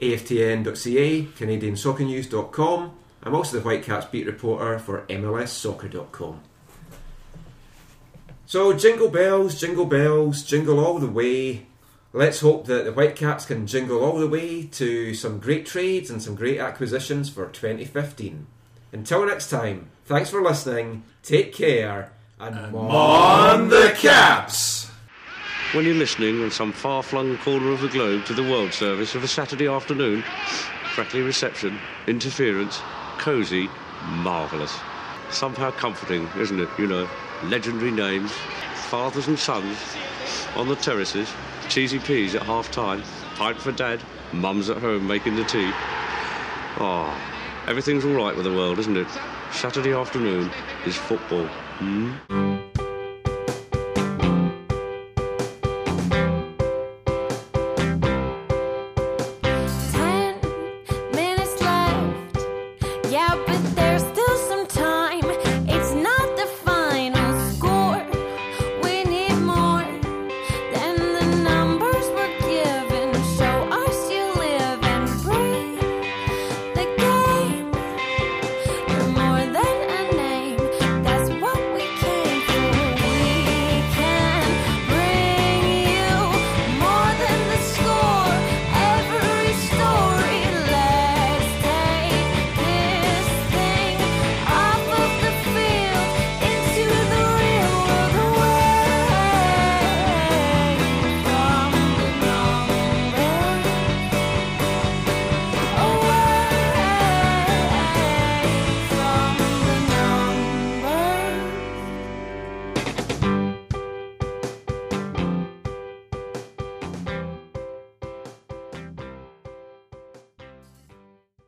[0.00, 2.92] aftn.ca, canadiansoccernews.com.
[3.28, 6.40] I'm also the Whitecaps beat reporter for MLSsoccer.com.
[8.46, 11.66] So, jingle bells, jingle bells, jingle all the way.
[12.14, 16.22] Let's hope that the Whitecaps can jingle all the way to some great trades and
[16.22, 18.46] some great acquisitions for 2015.
[18.92, 24.86] Until next time, thanks for listening, take care, and, on the Caps!
[25.74, 29.14] When you're listening in some far flung corner of the globe to the World Service
[29.14, 30.24] of a Saturday afternoon,
[30.94, 32.80] crackly reception, interference,
[33.18, 33.68] cosy,
[34.04, 34.74] marvellous.
[35.30, 36.68] Somehow comforting, isn't it?
[36.78, 37.08] You know,
[37.44, 38.32] legendary names,
[38.88, 39.76] fathers and sons
[40.56, 41.30] on the terraces,
[41.68, 43.02] cheesy peas at half time,
[43.36, 44.00] pint for dad,
[44.32, 45.70] mums at home making the tea.
[46.80, 49.08] Ah, everything's all right with the world, isn't it?
[49.52, 50.50] Saturday afternoon
[50.86, 51.46] is football.
[51.46, 52.57] Hmm?